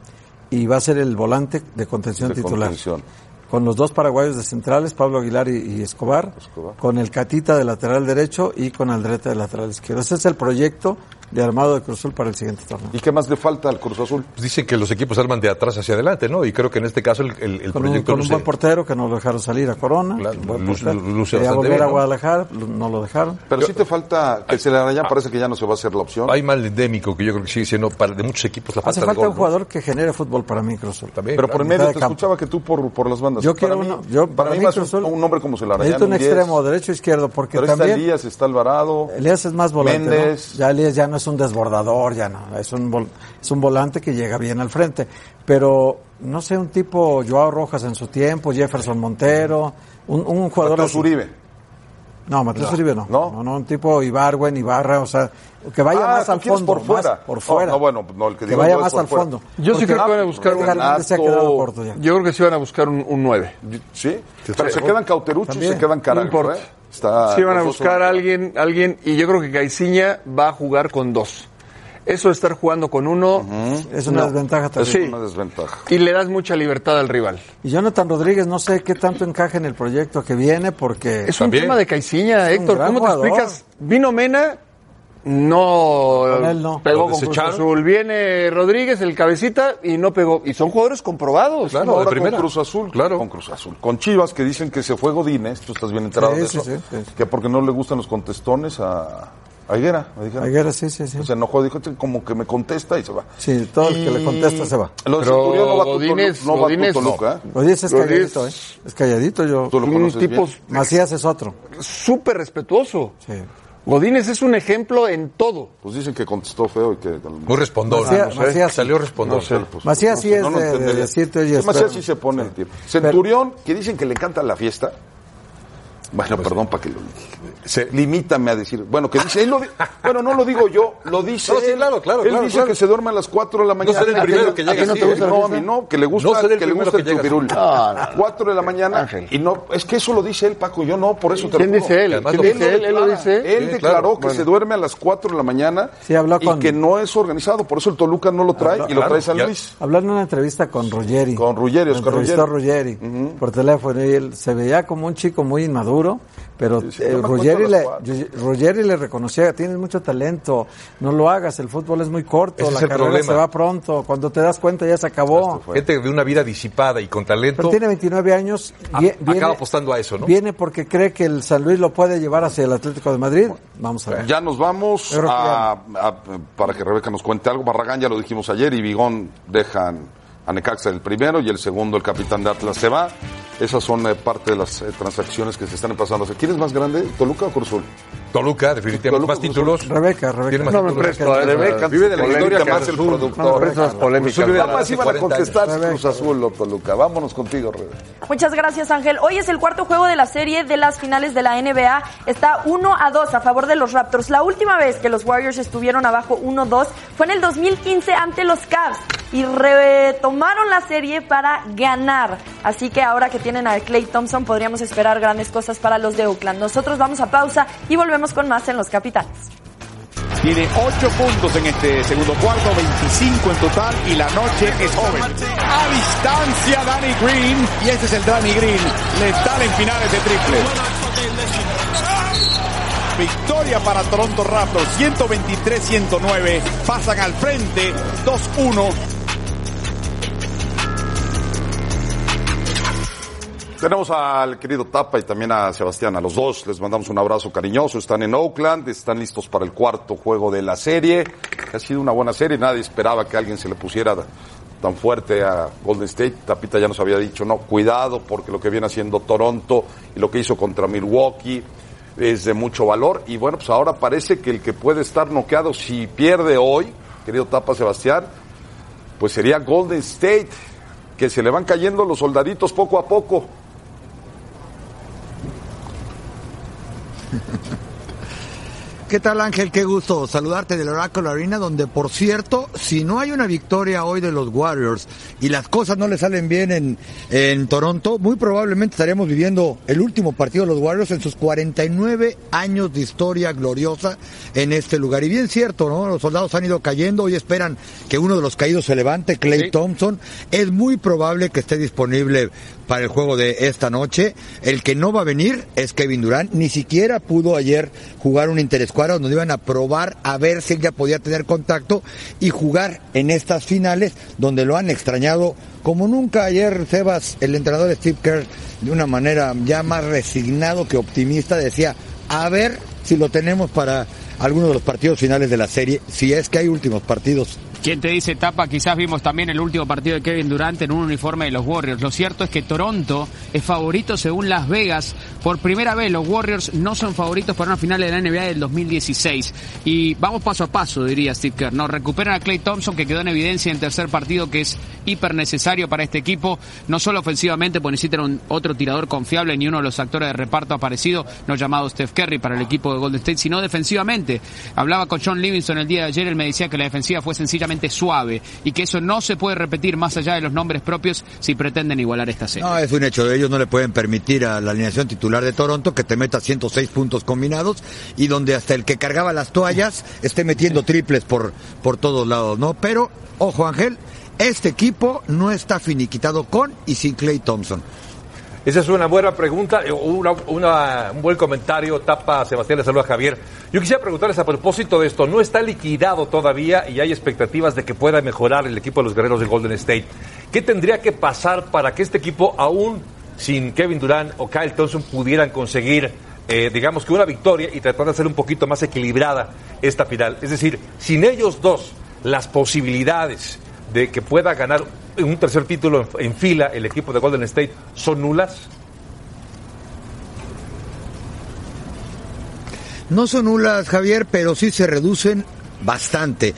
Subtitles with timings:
[0.52, 2.70] y va a ser el volante de contención De titular.
[2.70, 3.02] contención.
[3.50, 6.76] Con los dos paraguayos de centrales, Pablo Aguilar y, y Escobar, Escobar.
[6.78, 10.02] con el Catita de lateral derecho y con Aldrete de lateral izquierdo.
[10.02, 10.98] Ese es el proyecto
[11.32, 12.90] de armado de Cruz Azul para el siguiente torneo.
[12.94, 14.24] ¿Y qué más le falta al Cruz Azul?
[14.32, 16.44] Pues dicen que los equipos arman de atrás hacia adelante, ¿no?
[16.46, 18.32] Y creo que en este caso el, el, el Con un, proyecto con un luce-
[18.34, 20.18] buen portero que no lo dejaron salir a Corona.
[20.18, 21.92] Claro, luce- Quería volver bien, a ¿no?
[21.92, 23.40] Guadalajara, no lo dejaron.
[23.48, 25.74] Pero sí te falta, que se le ya parece que ya no se va a
[25.76, 26.30] hacer la opción.
[26.30, 28.92] Hay mal endémico que yo creo que sigue siendo para de muchos equipos la falta
[28.92, 29.38] Hace de falta gol, un ¿no?
[29.38, 31.12] jugador que genere fútbol para mí, Cruz Azul.
[31.12, 32.06] También, Pero por medio te campo.
[32.14, 33.44] escuchaba que tú por, por las bandas.
[33.44, 35.20] Yo Para quiero mí- uno, yo, para, para mí mí más un, Cruz Azul- un
[35.22, 35.88] nombre como Celarayán.
[35.88, 36.30] Necesito un un 10.
[36.32, 39.10] extremo, derecho, izquierdo, porque Pero está también Elías, está Alvarado.
[39.16, 40.00] Elías es más volante.
[40.10, 40.10] ¿no?
[40.10, 40.54] Méndez.
[40.58, 42.58] Ya Elías ya no es un desbordador, ya no.
[42.58, 43.08] Es un, vol-
[43.42, 45.08] es un volante que llega bien al frente.
[45.46, 49.74] Pero, no sé, un tipo Joao Rojas en su tiempo, Jefferson Montero,
[50.08, 50.82] un, un jugador.
[50.82, 50.98] Así.
[50.98, 51.42] Uribe.
[52.28, 52.74] No, Mateus No.
[52.74, 53.08] Uribe no.
[53.10, 53.44] ¿No?
[53.44, 53.56] no.
[53.56, 55.30] un tipo Ibargüen, Ibarra, o sea,
[55.76, 56.66] que vaya Ah, más ¿tú al fondo.
[56.66, 57.10] por fuera.
[57.12, 57.66] más por fuera.
[57.68, 59.24] No, no, bueno, no, el que que vaya más al fuera.
[59.24, 59.42] fondo.
[59.58, 61.16] Yo sí Porque creo que van a buscar un se ha Renato.
[61.16, 61.96] quedado corto ya.
[62.00, 63.56] Yo creo que sí van a buscar un, un 9.
[63.92, 64.20] Sí,
[64.56, 66.56] pero se quedan Cauterucho y se quedan No importa.
[66.58, 66.62] ¿eh?
[66.92, 70.52] Está, Sí van a buscar a alguien, alguien, y yo creo que Caiciña va a
[70.54, 71.48] jugar con dos.
[72.04, 73.46] Eso de estar jugando con uno,
[73.94, 74.26] Es una No.
[74.26, 75.14] desventaja Es también.
[75.14, 75.80] una desventaja.
[75.90, 77.40] y le das mucha libertad al rival.
[77.64, 81.26] Y Jonathan Rodríguez, no sé qué tanto encaja en el proyecto que viene, porque.
[81.28, 81.66] Es un También.
[81.66, 82.78] tema de Caiciña, Héctor.
[82.80, 83.28] ¿Cómo te jugador.
[83.28, 83.66] explicas?
[83.80, 84.58] Vino Mena,
[85.24, 86.82] no, Con él no.
[86.84, 87.38] pegó con Cruz.
[87.38, 87.84] Azul.
[87.84, 90.42] Viene Rodríguez, el cabecita, y no pegó.
[90.46, 91.72] Y son jugadores comprobados.
[91.72, 92.32] Claro, de primera.
[92.32, 93.18] con Cruz Azul, Claro.
[93.18, 93.76] con Cruz Azul.
[93.80, 96.58] Con Chivas que dicen que se fue Godínez, tú estás bien enterado Sí, de sí,
[96.58, 97.12] eso, sí, sí.
[97.16, 99.32] que porque no le gustan los contestones a,
[99.68, 100.48] a Higuera, me dijeron.
[100.48, 101.24] Aguirre, sí, sí, sí.
[101.24, 103.24] Se enojó, dijo, "Che, como que me contesta y se va.
[103.38, 104.92] Sí, todo el que le contesta se va.
[105.06, 107.02] Lo de Centurión no va a Godínez- no va a Godínez no.
[107.02, 107.62] Toluca, ¿eh?
[107.62, 108.52] Dices es calladito, ¿eh?
[108.86, 109.68] Es calladito, yo.
[109.70, 110.58] Tú lo Un conoces tipo bien.
[110.70, 111.54] Macías es otro.
[111.80, 113.12] súper respetuoso.
[113.26, 113.34] Sí.
[113.86, 115.70] Godínez es un ejemplo en todo.
[115.82, 117.10] Pues dicen que contestó feo y que...
[117.10, 118.04] Muy respondón.
[118.06, 118.48] Macías- no sé.
[118.48, 119.40] Macías- Salió respondón.
[119.40, 122.16] No sé, pues, Macías no sí sé, es de- de decirte, oye, Macías sí se
[122.16, 122.74] pone el tiempo.
[122.88, 124.92] Centurión, que dicen que le encanta la fiesta.
[126.14, 127.00] Bueno, perdón para que lo
[127.66, 129.60] se, limítame a decir, bueno, que dice, él lo
[130.04, 132.68] bueno, no lo digo yo, lo dice No, sí, claro, claro, Él claro, dice claro.
[132.70, 134.00] que se duerme a las 4 de la mañana.
[134.00, 135.28] seré el ¿A ti primero no- que llega ti no te gusta.
[135.28, 137.30] No, a mí no, que le gusta, No que le gusta el que así.
[137.30, 138.00] No, no.
[138.18, 139.28] 4 de la mañana Ángel.
[139.32, 141.58] y no, es que eso lo dice él, Paco, yo no, por eso te lo
[141.60, 141.82] ¿Quién juro.
[141.82, 142.22] dice él?
[142.24, 142.86] ¿Quién lo- dice él?
[142.86, 143.36] Él lo dice.
[143.58, 144.38] Él Sí, declaró claro, que bueno.
[144.38, 147.16] se duerme a las 4 de la mañana Sí, habló y con- que no es
[147.16, 149.76] organizado, por eso el Toluca no lo trae y lo trae San Luis.
[149.80, 151.36] Habló en una entrevista con Ruggeri.
[151.36, 152.96] Con Ruggeri, Lo Oscar entrevistó Ruggeri
[153.40, 156.20] por teléfono y él se veía como un chico muy inmaduro,
[156.62, 157.86] pero eh, cuento le.
[158.38, 160.68] Ruggeri le reconocía, tienes mucho talento,
[161.00, 163.26] no lo hagas, el fútbol es muy corto, Ese la carrera problema.
[163.26, 165.62] se va pronto, cuando te das cuenta ya se acabó.
[165.74, 167.58] Gente de una vida disipada y con talento.
[167.58, 170.26] Pero tiene 29 años, a- vie- viene, acaba apostando a eso, ¿no?
[170.26, 173.48] viene porque cree que el San Luis lo puede llevar hacia el Atlético de Madrid.
[173.80, 174.26] Vamos a ver.
[174.28, 176.16] Ya nos vamos a, a-
[176.56, 177.64] para que Rebeca nos cuente algo.
[177.64, 180.08] Barragán ya lo dijimos ayer y Bigón dejan
[180.46, 183.10] a Necaxa el primero y el segundo el capitán de Atlas se va.
[183.62, 186.26] Esas son eh, parte de las eh, transacciones que se están pasando.
[186.38, 187.84] ¿Quién es más grande, Toluca o Cruz Azul?
[188.34, 189.10] Toluca, definitivamente.
[189.12, 189.88] Toluca, más títulos.
[189.88, 190.50] Rebeca, Rebeca.
[190.50, 191.06] Tiene más No me títulos.
[191.18, 193.68] presto a Rebeca, vive de la historia más el No, productor.
[193.68, 194.36] esas polémicas.
[194.36, 195.86] Cruz Azul Nada más hace iban a 40 contestar años.
[195.90, 196.96] Cruz Azul o Toluca.
[196.96, 197.98] Vámonos contigo, Rebeca.
[198.28, 199.20] Muchas gracias, Ángel.
[199.22, 202.04] Hoy es el cuarto juego de la serie de las finales de la NBA.
[202.26, 204.30] Está 1 a 2 a favor de los Raptors.
[204.32, 206.88] La última vez que los Warriors estuvieron abajo 1-2
[207.18, 208.98] fue en el 2015 ante los Cavs
[209.34, 212.38] y retomaron la serie para ganar.
[212.64, 216.26] Así que ahora que tienen a Clay Thompson podríamos esperar grandes cosas para los de
[216.26, 216.60] Oakland.
[216.60, 219.50] Nosotros vamos a pausa y volvemos con más en Los Capitanes.
[220.42, 225.22] Tiene 8 puntos en este segundo cuarto, 25 en total y la noche es joven.
[225.22, 228.80] A distancia Danny Green y este es el Danny Green,
[229.20, 230.58] letal en finales de triple.
[233.20, 237.94] Victoria para Toronto Raptors, 123-109, pasan al frente,
[238.26, 239.21] 2-1.
[243.82, 246.68] Tenemos al querido Tapa y también a Sebastián, a los dos.
[246.68, 247.98] Les mandamos un abrazo cariñoso.
[247.98, 251.24] Están en Oakland, están listos para el cuarto juego de la serie.
[251.74, 252.60] Ha sido una buena serie.
[252.60, 254.16] Nadie esperaba que alguien se le pusiera
[254.80, 256.36] tan fuerte a Golden State.
[256.46, 260.30] Tapita ya nos había dicho, no, cuidado, porque lo que viene haciendo Toronto y lo
[260.30, 261.64] que hizo contra Milwaukee
[262.18, 263.24] es de mucho valor.
[263.26, 266.94] Y bueno, pues ahora parece que el que puede estar noqueado si pierde hoy,
[267.26, 268.26] querido Tapa Sebastián,
[269.18, 270.50] pues sería Golden State,
[271.18, 273.46] que se le van cayendo los soldaditos poco a poco.
[279.12, 279.72] ¿Qué tal Ángel?
[279.74, 284.22] Qué gusto saludarte del Oracle Arena, donde por cierto, si no hay una victoria hoy
[284.22, 285.06] de los Warriors
[285.42, 286.98] y las cosas no le salen bien en,
[287.30, 292.38] en Toronto, muy probablemente estaríamos viviendo el último partido de los Warriors en sus 49
[292.52, 294.18] años de historia gloriosa
[294.56, 295.26] en este lugar.
[295.26, 296.08] Y bien cierto, ¿no?
[296.08, 297.78] Los soldados han ido cayendo, hoy esperan
[298.08, 300.22] que uno de los caídos se levante, Clay Thompson.
[300.52, 302.50] Es muy probable que esté disponible
[302.92, 304.36] para el juego de esta noche.
[304.64, 306.52] El que no va a venir es Kevin Durant.
[306.52, 307.90] Ni siquiera pudo ayer
[308.20, 312.04] jugar un interescuadra donde iban a probar a ver si él ya podía tener contacto
[312.42, 317.96] y jugar en estas finales donde lo han extrañado como nunca ayer Sebas, el entrenador
[317.96, 318.44] Steve Kerr,
[318.82, 321.96] de una manera ya más resignado que optimista, decía,
[322.28, 324.06] a ver si lo tenemos para
[324.38, 328.00] algunos de los partidos finales de la serie, si es que hay últimos partidos ¿Quién
[328.00, 328.68] te dice tapa?
[328.68, 332.00] Quizás vimos también el último partido de Kevin Durant en un uniforme de los Warriors.
[332.00, 335.16] Lo cierto es que Toronto es favorito según Las Vegas.
[335.42, 338.60] Por primera vez los Warriors no son favoritos para una final de la NBA del
[338.60, 339.54] 2016.
[339.84, 341.74] Y vamos paso a paso, diría Steve Kerr.
[341.74, 344.78] No, recuperan a Clay Thompson que quedó en evidencia en tercer partido que es
[345.08, 349.78] hiper necesario para este equipo, no solo ofensivamente, porque necesitan otro tirador confiable ni uno
[349.78, 353.22] de los actores de reparto aparecido, no llamado Steph Curry para el equipo de Golden
[353.22, 354.40] State, sino defensivamente.
[354.76, 357.34] Hablaba con John Livingston el día de ayer, él me decía que la defensiva fue
[357.34, 361.24] sencillamente suave y que eso no se puede repetir más allá de los nombres propios
[361.40, 362.68] si pretenden igualar esta serie.
[362.68, 363.26] No, es un hecho.
[363.26, 366.40] de Ellos no le pueden permitir a la alineación titular de Toronto que te meta
[366.40, 367.84] 106 puntos combinados
[368.18, 372.58] y donde hasta el que cargaba las toallas esté metiendo triples por, por todos lados,
[372.60, 372.74] ¿no?
[372.74, 373.98] Pero, ojo Ángel,
[374.38, 377.82] este equipo no está finiquitado con y sin Clay Thompson.
[378.64, 383.36] Esa es una buena pregunta, eh, una, un buen comentario, tapa Sebastián, le saluda Javier.
[383.74, 387.84] Yo quisiera preguntarles a propósito de esto, no está liquidado todavía y hay expectativas de
[387.84, 390.06] que pueda mejorar el equipo de los guerreros de Golden State.
[390.52, 393.02] ¿Qué tendría que pasar para que este equipo, aún
[393.36, 396.12] sin Kevin Durant o Kyle Thompson, pudieran conseguir,
[396.48, 400.38] eh, digamos que una victoria y tratar de hacer un poquito más equilibrada esta final?
[400.40, 401.94] Es decir, sin ellos dos,
[402.24, 403.58] las posibilidades
[403.92, 404.84] de que pueda ganar
[405.18, 408.68] un tercer título en fila el equipo de Golden State son nulas?
[413.10, 415.44] No son nulas, Javier, pero sí se reducen
[415.84, 416.54] bastante.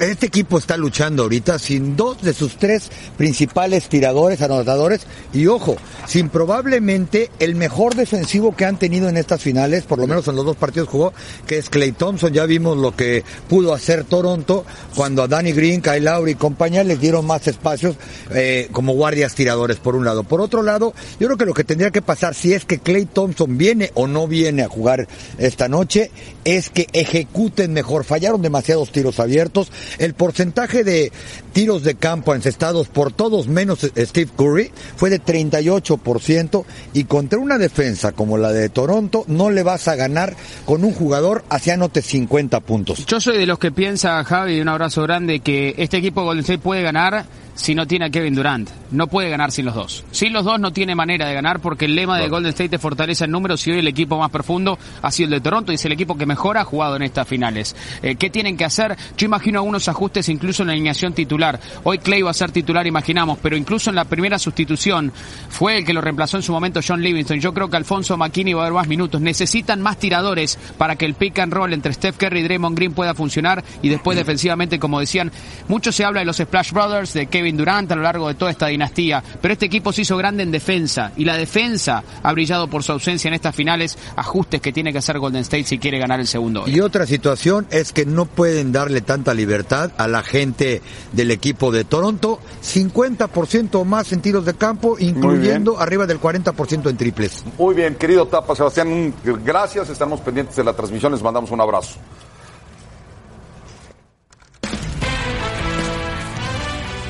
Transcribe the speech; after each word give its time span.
Este 0.00 0.26
equipo 0.26 0.58
está 0.58 0.76
luchando 0.76 1.22
ahorita 1.22 1.56
sin 1.60 1.96
dos 1.96 2.20
de 2.20 2.34
sus 2.34 2.56
tres 2.56 2.90
principales 3.16 3.88
tiradores, 3.88 4.42
anotadores, 4.42 5.06
y 5.32 5.46
ojo, 5.46 5.76
sin 6.06 6.30
probablemente 6.30 7.30
el 7.38 7.54
mejor 7.54 7.94
defensivo 7.94 8.56
que 8.56 8.64
han 8.64 8.76
tenido 8.76 9.08
en 9.08 9.16
estas 9.16 9.40
finales, 9.40 9.84
por 9.84 10.00
lo 10.00 10.08
menos 10.08 10.26
en 10.26 10.34
los 10.34 10.44
dos 10.44 10.56
partidos 10.56 10.88
jugó, 10.88 11.12
que 11.46 11.58
es 11.58 11.70
Clay 11.70 11.92
Thompson. 11.92 12.32
Ya 12.32 12.44
vimos 12.44 12.76
lo 12.76 12.96
que 12.96 13.22
pudo 13.48 13.72
hacer 13.72 14.02
Toronto 14.02 14.64
cuando 14.96 15.22
a 15.22 15.28
Danny 15.28 15.52
Green, 15.52 15.80
Kyle 15.80 16.02
Lowry 16.02 16.32
y 16.32 16.34
compañía 16.34 16.82
les 16.82 17.00
dieron 17.00 17.24
más 17.24 17.46
espacios 17.46 17.94
eh, 18.32 18.68
como 18.72 18.94
guardias 18.94 19.36
tiradores, 19.36 19.76
por 19.76 19.94
un 19.94 20.04
lado. 20.04 20.24
Por 20.24 20.40
otro 20.40 20.64
lado, 20.64 20.92
yo 21.20 21.28
creo 21.28 21.38
que 21.38 21.46
lo 21.46 21.54
que 21.54 21.62
tendría 21.62 21.92
que 21.92 22.02
pasar, 22.02 22.34
si 22.34 22.52
es 22.52 22.64
que 22.64 22.80
Clay 22.80 23.06
Thompson 23.06 23.56
viene 23.56 23.92
o 23.94 24.08
no 24.08 24.26
viene 24.26 24.64
a 24.64 24.68
jugar 24.68 25.06
esta 25.38 25.68
noche, 25.68 26.10
es 26.44 26.70
que 26.70 26.86
ejecuten 26.92 27.72
mejor. 27.72 28.04
Fallaron 28.04 28.42
demasiados 28.42 28.92
tiros 28.92 29.20
abiertos 29.20 29.72
el 29.98 30.14
porcentaje 30.14 30.84
de 30.84 31.12
tiros 31.54 31.84
de 31.84 31.94
campo 31.94 32.34
encestados 32.34 32.88
por 32.88 33.12
todos 33.12 33.46
menos 33.46 33.78
Steve 33.96 34.30
Curry 34.36 34.72
fue 34.96 35.08
de 35.08 35.22
38% 35.22 36.64
y 36.92 37.04
contra 37.04 37.38
una 37.38 37.56
defensa 37.58 38.12
como 38.12 38.36
la 38.36 38.50
de 38.50 38.68
Toronto 38.68 39.24
no 39.28 39.50
le 39.50 39.62
vas 39.62 39.88
a 39.88 39.94
ganar 39.94 40.36
con 40.66 40.84
un 40.84 40.92
jugador 40.92 41.44
hacia 41.48 41.74
anote 41.74 42.02
50 42.02 42.60
puntos. 42.60 43.06
Yo 43.06 43.20
soy 43.20 43.38
de 43.38 43.46
los 43.46 43.58
que 43.58 43.70
piensa, 43.70 44.22
Javi, 44.24 44.60
un 44.60 44.68
abrazo 44.68 45.02
grande, 45.02 45.40
que 45.40 45.74
este 45.78 45.96
equipo 45.98 46.24
Golden 46.24 46.40
State 46.40 46.58
puede 46.58 46.82
ganar 46.82 47.24
si 47.54 47.74
no 47.74 47.86
tiene 47.86 48.06
a 48.06 48.10
Kevin 48.10 48.34
Durant. 48.34 48.68
No 48.90 49.06
puede 49.06 49.30
ganar 49.30 49.52
sin 49.52 49.64
los 49.64 49.74
dos. 49.74 50.04
Sin 50.10 50.32
los 50.32 50.44
dos 50.44 50.58
no 50.60 50.72
tiene 50.72 50.94
manera 50.94 51.26
de 51.26 51.34
ganar 51.34 51.60
porque 51.60 51.86
el 51.86 51.94
lema 51.94 52.18
de 52.18 52.28
Golden 52.28 52.50
State 52.50 52.76
es 52.76 52.82
fortaleza 52.82 53.24
en 53.24 53.30
números 53.30 53.66
y 53.66 53.72
hoy 53.72 53.78
el 53.78 53.88
equipo 53.88 54.18
más 54.18 54.30
profundo 54.30 54.78
ha 55.02 55.10
sido 55.10 55.26
el 55.26 55.34
de 55.34 55.40
Toronto 55.40 55.72
y 55.72 55.76
es 55.76 55.84
el 55.84 55.92
equipo 55.92 56.16
que 56.16 56.26
mejor 56.26 56.58
ha 56.58 56.64
jugado 56.64 56.96
en 56.96 57.02
estas 57.02 57.26
finales. 57.26 57.74
Eh, 58.02 58.16
¿Qué 58.16 58.30
tienen 58.30 58.56
que 58.56 58.64
hacer? 58.64 58.96
Yo 59.16 59.26
imagino 59.26 59.60
algunos 59.60 59.88
ajustes 59.88 60.28
incluso 60.28 60.62
en 60.62 60.68
la 60.68 60.72
alineación 60.72 61.12
titular. 61.12 61.43
Hoy 61.82 61.98
Clay 61.98 62.22
va 62.22 62.30
a 62.30 62.34
ser 62.34 62.50
titular, 62.50 62.86
imaginamos, 62.86 63.38
pero 63.42 63.56
incluso 63.56 63.90
en 63.90 63.96
la 63.96 64.04
primera 64.04 64.38
sustitución 64.38 65.12
fue 65.48 65.78
el 65.78 65.84
que 65.84 65.92
lo 65.92 66.00
reemplazó 66.00 66.36
en 66.36 66.42
su 66.42 66.52
momento 66.52 66.80
John 66.86 67.02
Livingston. 67.02 67.40
Yo 67.40 67.52
creo 67.52 67.68
que 67.68 67.76
Alfonso 67.76 68.16
McKinney 68.16 68.54
va 68.54 68.62
a 68.62 68.64
dar 68.64 68.72
más 68.72 68.88
minutos. 68.88 69.20
Necesitan 69.20 69.80
más 69.80 69.98
tiradores 69.98 70.58
para 70.78 70.96
que 70.96 71.04
el 71.04 71.14
pick 71.14 71.38
and 71.38 71.52
roll 71.52 71.72
entre 71.72 71.92
Steph 71.92 72.16
Curry 72.16 72.40
y 72.40 72.42
Draymond 72.42 72.76
Green 72.76 72.92
pueda 72.92 73.14
funcionar 73.14 73.64
y 73.82 73.88
después 73.88 74.16
defensivamente, 74.16 74.78
como 74.78 75.00
decían, 75.00 75.30
mucho 75.68 75.92
se 75.92 76.04
habla 76.04 76.20
de 76.20 76.26
los 76.26 76.36
Splash 76.36 76.72
Brothers, 76.72 77.12
de 77.14 77.26
Kevin 77.26 77.56
Durant 77.56 77.90
a 77.92 77.96
lo 77.96 78.02
largo 78.02 78.28
de 78.28 78.34
toda 78.34 78.50
esta 78.50 78.66
dinastía, 78.66 79.22
pero 79.40 79.52
este 79.52 79.66
equipo 79.66 79.92
se 79.92 80.02
hizo 80.02 80.16
grande 80.16 80.42
en 80.42 80.50
defensa 80.50 81.12
y 81.16 81.24
la 81.24 81.36
defensa 81.36 82.02
ha 82.22 82.32
brillado 82.32 82.68
por 82.68 82.82
su 82.82 82.92
ausencia 82.92 83.28
en 83.28 83.34
estas 83.34 83.54
finales, 83.54 83.98
ajustes 84.16 84.60
que 84.60 84.72
tiene 84.72 84.92
que 84.92 84.98
hacer 84.98 85.18
Golden 85.18 85.42
State 85.42 85.64
si 85.64 85.78
quiere 85.78 85.98
ganar 85.98 86.20
el 86.20 86.26
segundo. 86.26 86.64
Y 86.66 86.80
otra 86.80 87.06
situación 87.06 87.66
es 87.70 87.92
que 87.92 88.06
no 88.06 88.26
pueden 88.26 88.72
darle 88.72 89.00
tanta 89.00 89.34
libertad 89.34 89.92
a 89.96 90.08
la 90.08 90.22
gente 90.22 90.82
del 91.12 91.30
equipo 91.34 91.70
de 91.70 91.84
Toronto, 91.84 92.40
50% 92.62 93.84
más 93.84 94.12
en 94.12 94.20
tiros 94.20 94.44
de 94.44 94.54
campo, 94.54 94.96
incluyendo 94.98 95.78
arriba 95.78 96.06
del 96.06 96.20
40% 96.20 96.88
en 96.88 96.96
triples. 96.96 97.44
Muy 97.58 97.74
bien, 97.74 97.94
querido 97.96 98.26
Tapa 98.26 98.54
Sebastián, 98.56 99.14
gracias, 99.44 99.90
estamos 99.90 100.20
pendientes 100.20 100.56
de 100.56 100.64
la 100.64 100.72
transmisión, 100.72 101.12
les 101.12 101.22
mandamos 101.22 101.50
un 101.50 101.60
abrazo. 101.60 101.98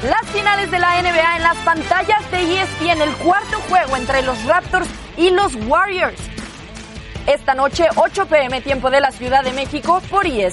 Las 0.02 0.30
finales 0.32 0.70
de 0.70 0.78
la 0.78 1.00
NBA 1.00 1.36
en 1.36 1.42
las 1.42 1.56
pantallas 1.64 2.30
de 2.30 2.60
ESPN, 2.60 3.00
el 3.00 3.14
cuarto 3.16 3.58
juego 3.70 3.96
entre 3.96 4.20
los 4.20 4.44
Raptors 4.44 4.86
y 5.16 5.30
los 5.30 5.54
Warriors. 5.66 6.20
Esta 7.26 7.54
noche, 7.54 7.86
8 7.96 8.26
pm, 8.26 8.60
tiempo 8.60 8.90
de 8.90 9.00
la 9.00 9.10
Ciudad 9.12 9.42
de 9.42 9.52
México, 9.54 10.02
por 10.10 10.26
E 10.26 10.46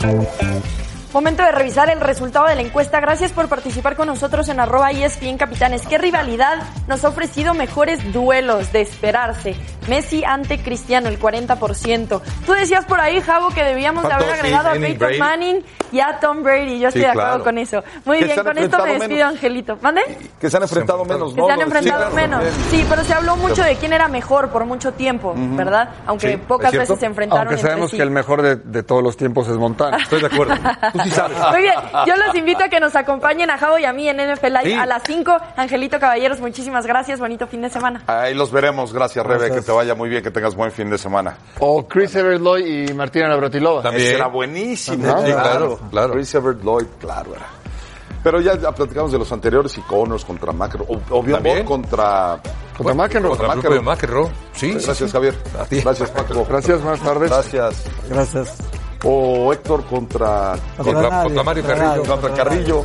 ESPN. 0.00 0.85
Momento 1.16 1.42
de 1.44 1.50
revisar 1.50 1.88
el 1.88 1.98
resultado 1.98 2.46
de 2.46 2.56
la 2.56 2.60
encuesta. 2.60 3.00
Gracias 3.00 3.32
por 3.32 3.48
participar 3.48 3.96
con 3.96 4.06
nosotros 4.06 4.50
en 4.50 4.60
arroba 4.60 4.90
ESPN 4.90 5.38
Capitanes. 5.38 5.86
¿Qué 5.86 5.96
rivalidad 5.96 6.58
nos 6.88 7.02
ha 7.06 7.08
ofrecido 7.08 7.54
mejores 7.54 8.12
duelos 8.12 8.70
de 8.70 8.82
esperarse? 8.82 9.56
Messi 9.88 10.24
ante 10.24 10.58
Cristiano, 10.60 11.08
el 11.08 11.18
40%. 11.18 12.20
Tú 12.44 12.52
decías 12.52 12.84
por 12.84 13.00
ahí, 13.00 13.22
Javo, 13.22 13.48
que 13.48 13.64
debíamos 13.64 14.06
de 14.06 14.12
haber 14.12 14.26
Sí, 14.26 14.32
agregado 14.34 14.68
a 14.68 14.72
Peyton 14.72 14.98
Brady. 14.98 15.18
Manning 15.18 15.64
y 15.90 16.00
a 16.00 16.18
Tom 16.20 16.42
Brady. 16.42 16.80
Yo 16.80 16.88
estoy 16.88 17.00
Sí, 17.02 17.06
de 17.06 17.12
acuerdo 17.12 17.28
claro. 17.30 17.44
con 17.44 17.58
eso. 17.58 17.82
Muy 18.04 18.18
Que 18.18 18.24
bien, 18.26 18.42
con 18.44 18.58
esto 18.58 18.78
me 18.84 18.92
despido, 18.94 19.08
menos. 19.16 19.32
Angelito. 19.32 19.78
¿Mande? 19.80 20.02
Que 20.38 20.50
se 20.50 20.56
han 20.58 20.64
enfrentado 20.64 21.04
menos, 21.06 21.32
Que 21.32 21.40
¿no? 21.40 21.46
se 21.46 21.52
han 21.52 21.58
Sí, 21.60 21.64
enfrentado 21.64 21.98
claro, 22.10 22.14
menos. 22.14 22.42
también. 22.44 22.70
Sí, 22.70 22.86
pero 22.90 23.04
se 23.04 23.14
habló 23.14 23.36
mucho 23.36 23.62
de 23.62 23.76
quién 23.76 23.94
era 23.94 24.08
mejor 24.08 24.50
por 24.50 24.66
mucho 24.66 24.92
tiempo, 24.92 25.32
¿verdad? 25.34 25.88
Aunque 26.04 26.32
Sí, 26.32 26.36
pocas 26.36 26.72
veces 26.72 26.98
se 26.98 27.06
enfrentaron 27.06 27.46
Aunque 27.46 27.54
entre 27.54 27.70
sabemos 27.70 27.90
sí. 27.92 27.96
que 27.96 28.02
el 28.02 28.10
mejor 28.10 28.42
de, 28.42 28.56
de 28.56 28.82
todos 28.82 29.02
los 29.02 29.16
tiempos 29.16 29.48
es 29.48 29.56
Montana. 29.56 29.96
Estoy 29.98 30.20
de 30.20 30.26
acuerdo. 30.26 30.54
Tú 30.92 30.98
sí 31.08 31.14
sabes. 31.14 31.38
Muy 31.50 31.62
bien, 31.62 31.74
yo 32.06 32.16
los 32.16 32.34
invito 32.34 32.64
a 32.64 32.68
que 32.68 32.80
nos 32.80 32.94
acompañen 32.96 33.50
a 33.50 33.58
Javo 33.58 33.78
y 33.78 33.84
a 33.84 33.92
mí 33.92 34.08
en 34.08 34.16
NFL 34.18 34.46
Live 34.48 34.64
Sí. 34.64 34.72
a 34.74 34.86
las 34.86 35.02
5. 35.04 35.36
Angelito 35.56 35.98
Caballeros, 36.00 36.40
muchísimas 36.40 36.86
gracias, 36.86 37.18
bonito 37.20 37.46
fin 37.46 37.62
de 37.62 37.70
semana. 37.70 38.02
Ahí 38.06 38.34
los 38.34 38.50
veremos, 38.50 38.92
gracias, 38.92 39.24
Rebe, 39.24 39.50
que 39.50 39.62
te 39.62 39.72
vaya 39.72 39.94
muy 39.94 40.08
bien, 40.08 40.22
que 40.22 40.30
tengas 40.30 40.54
buen 40.54 40.70
fin 40.72 40.90
de 40.90 40.98
semana. 40.98 41.36
O 41.60 41.86
Chris 41.86 42.14
Evert 42.16 42.40
Lloyd 42.40 42.88
y 42.90 42.94
Martina 42.94 43.28
Navratilova. 43.28 43.88
Ese 43.90 44.14
era 44.14 44.26
buenísimo. 44.26 44.96
Sí, 45.24 45.32
Claro, 45.32 45.78
claro. 45.90 46.12
Chris 46.14 46.34
Evert 46.34 46.62
Lloyd, 46.62 46.86
claro 47.00 47.34
era. 47.34 47.46
Pero 48.22 48.40
ya, 48.40 48.56
ya 48.58 48.72
platicamos 48.72 49.12
de 49.12 49.18
los 49.18 49.30
anteriores 49.30 49.78
y 49.78 49.80
Connors 49.82 50.24
contra 50.24 50.50
Macro. 50.52 50.84
O- 50.88 51.18
Obvio, 51.18 51.36
También. 51.36 51.64
contra. 51.64 52.40
Contra 52.76 52.94
McEnroe. 52.94 53.36
Contra 53.36 53.80
McEnroe. 53.80 54.28
Sí, 54.52 54.72
Gracias. 54.72 55.12
Javier. 55.12 55.34
A 55.60 55.64
ti. 55.64 55.80
Gracias, 55.80 56.10
Paco. 56.10 56.44
Gracias, 56.48 56.82
buenas 56.82 57.00
tardes. 57.00 57.30
Gracias. 57.30 57.84
Gracias 58.10 58.58
o 59.04 59.52
Héctor 59.52 59.84
contra, 59.84 60.56
contra, 60.76 61.22
contra, 61.22 61.42
Mario 61.42 61.64
Carrillo. 61.64 62.04
Contra, 62.04 62.34
Carrillo. 62.34 62.84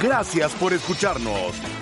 Gracias 0.00 0.52
por 0.52 0.72
escucharnos. 0.72 1.81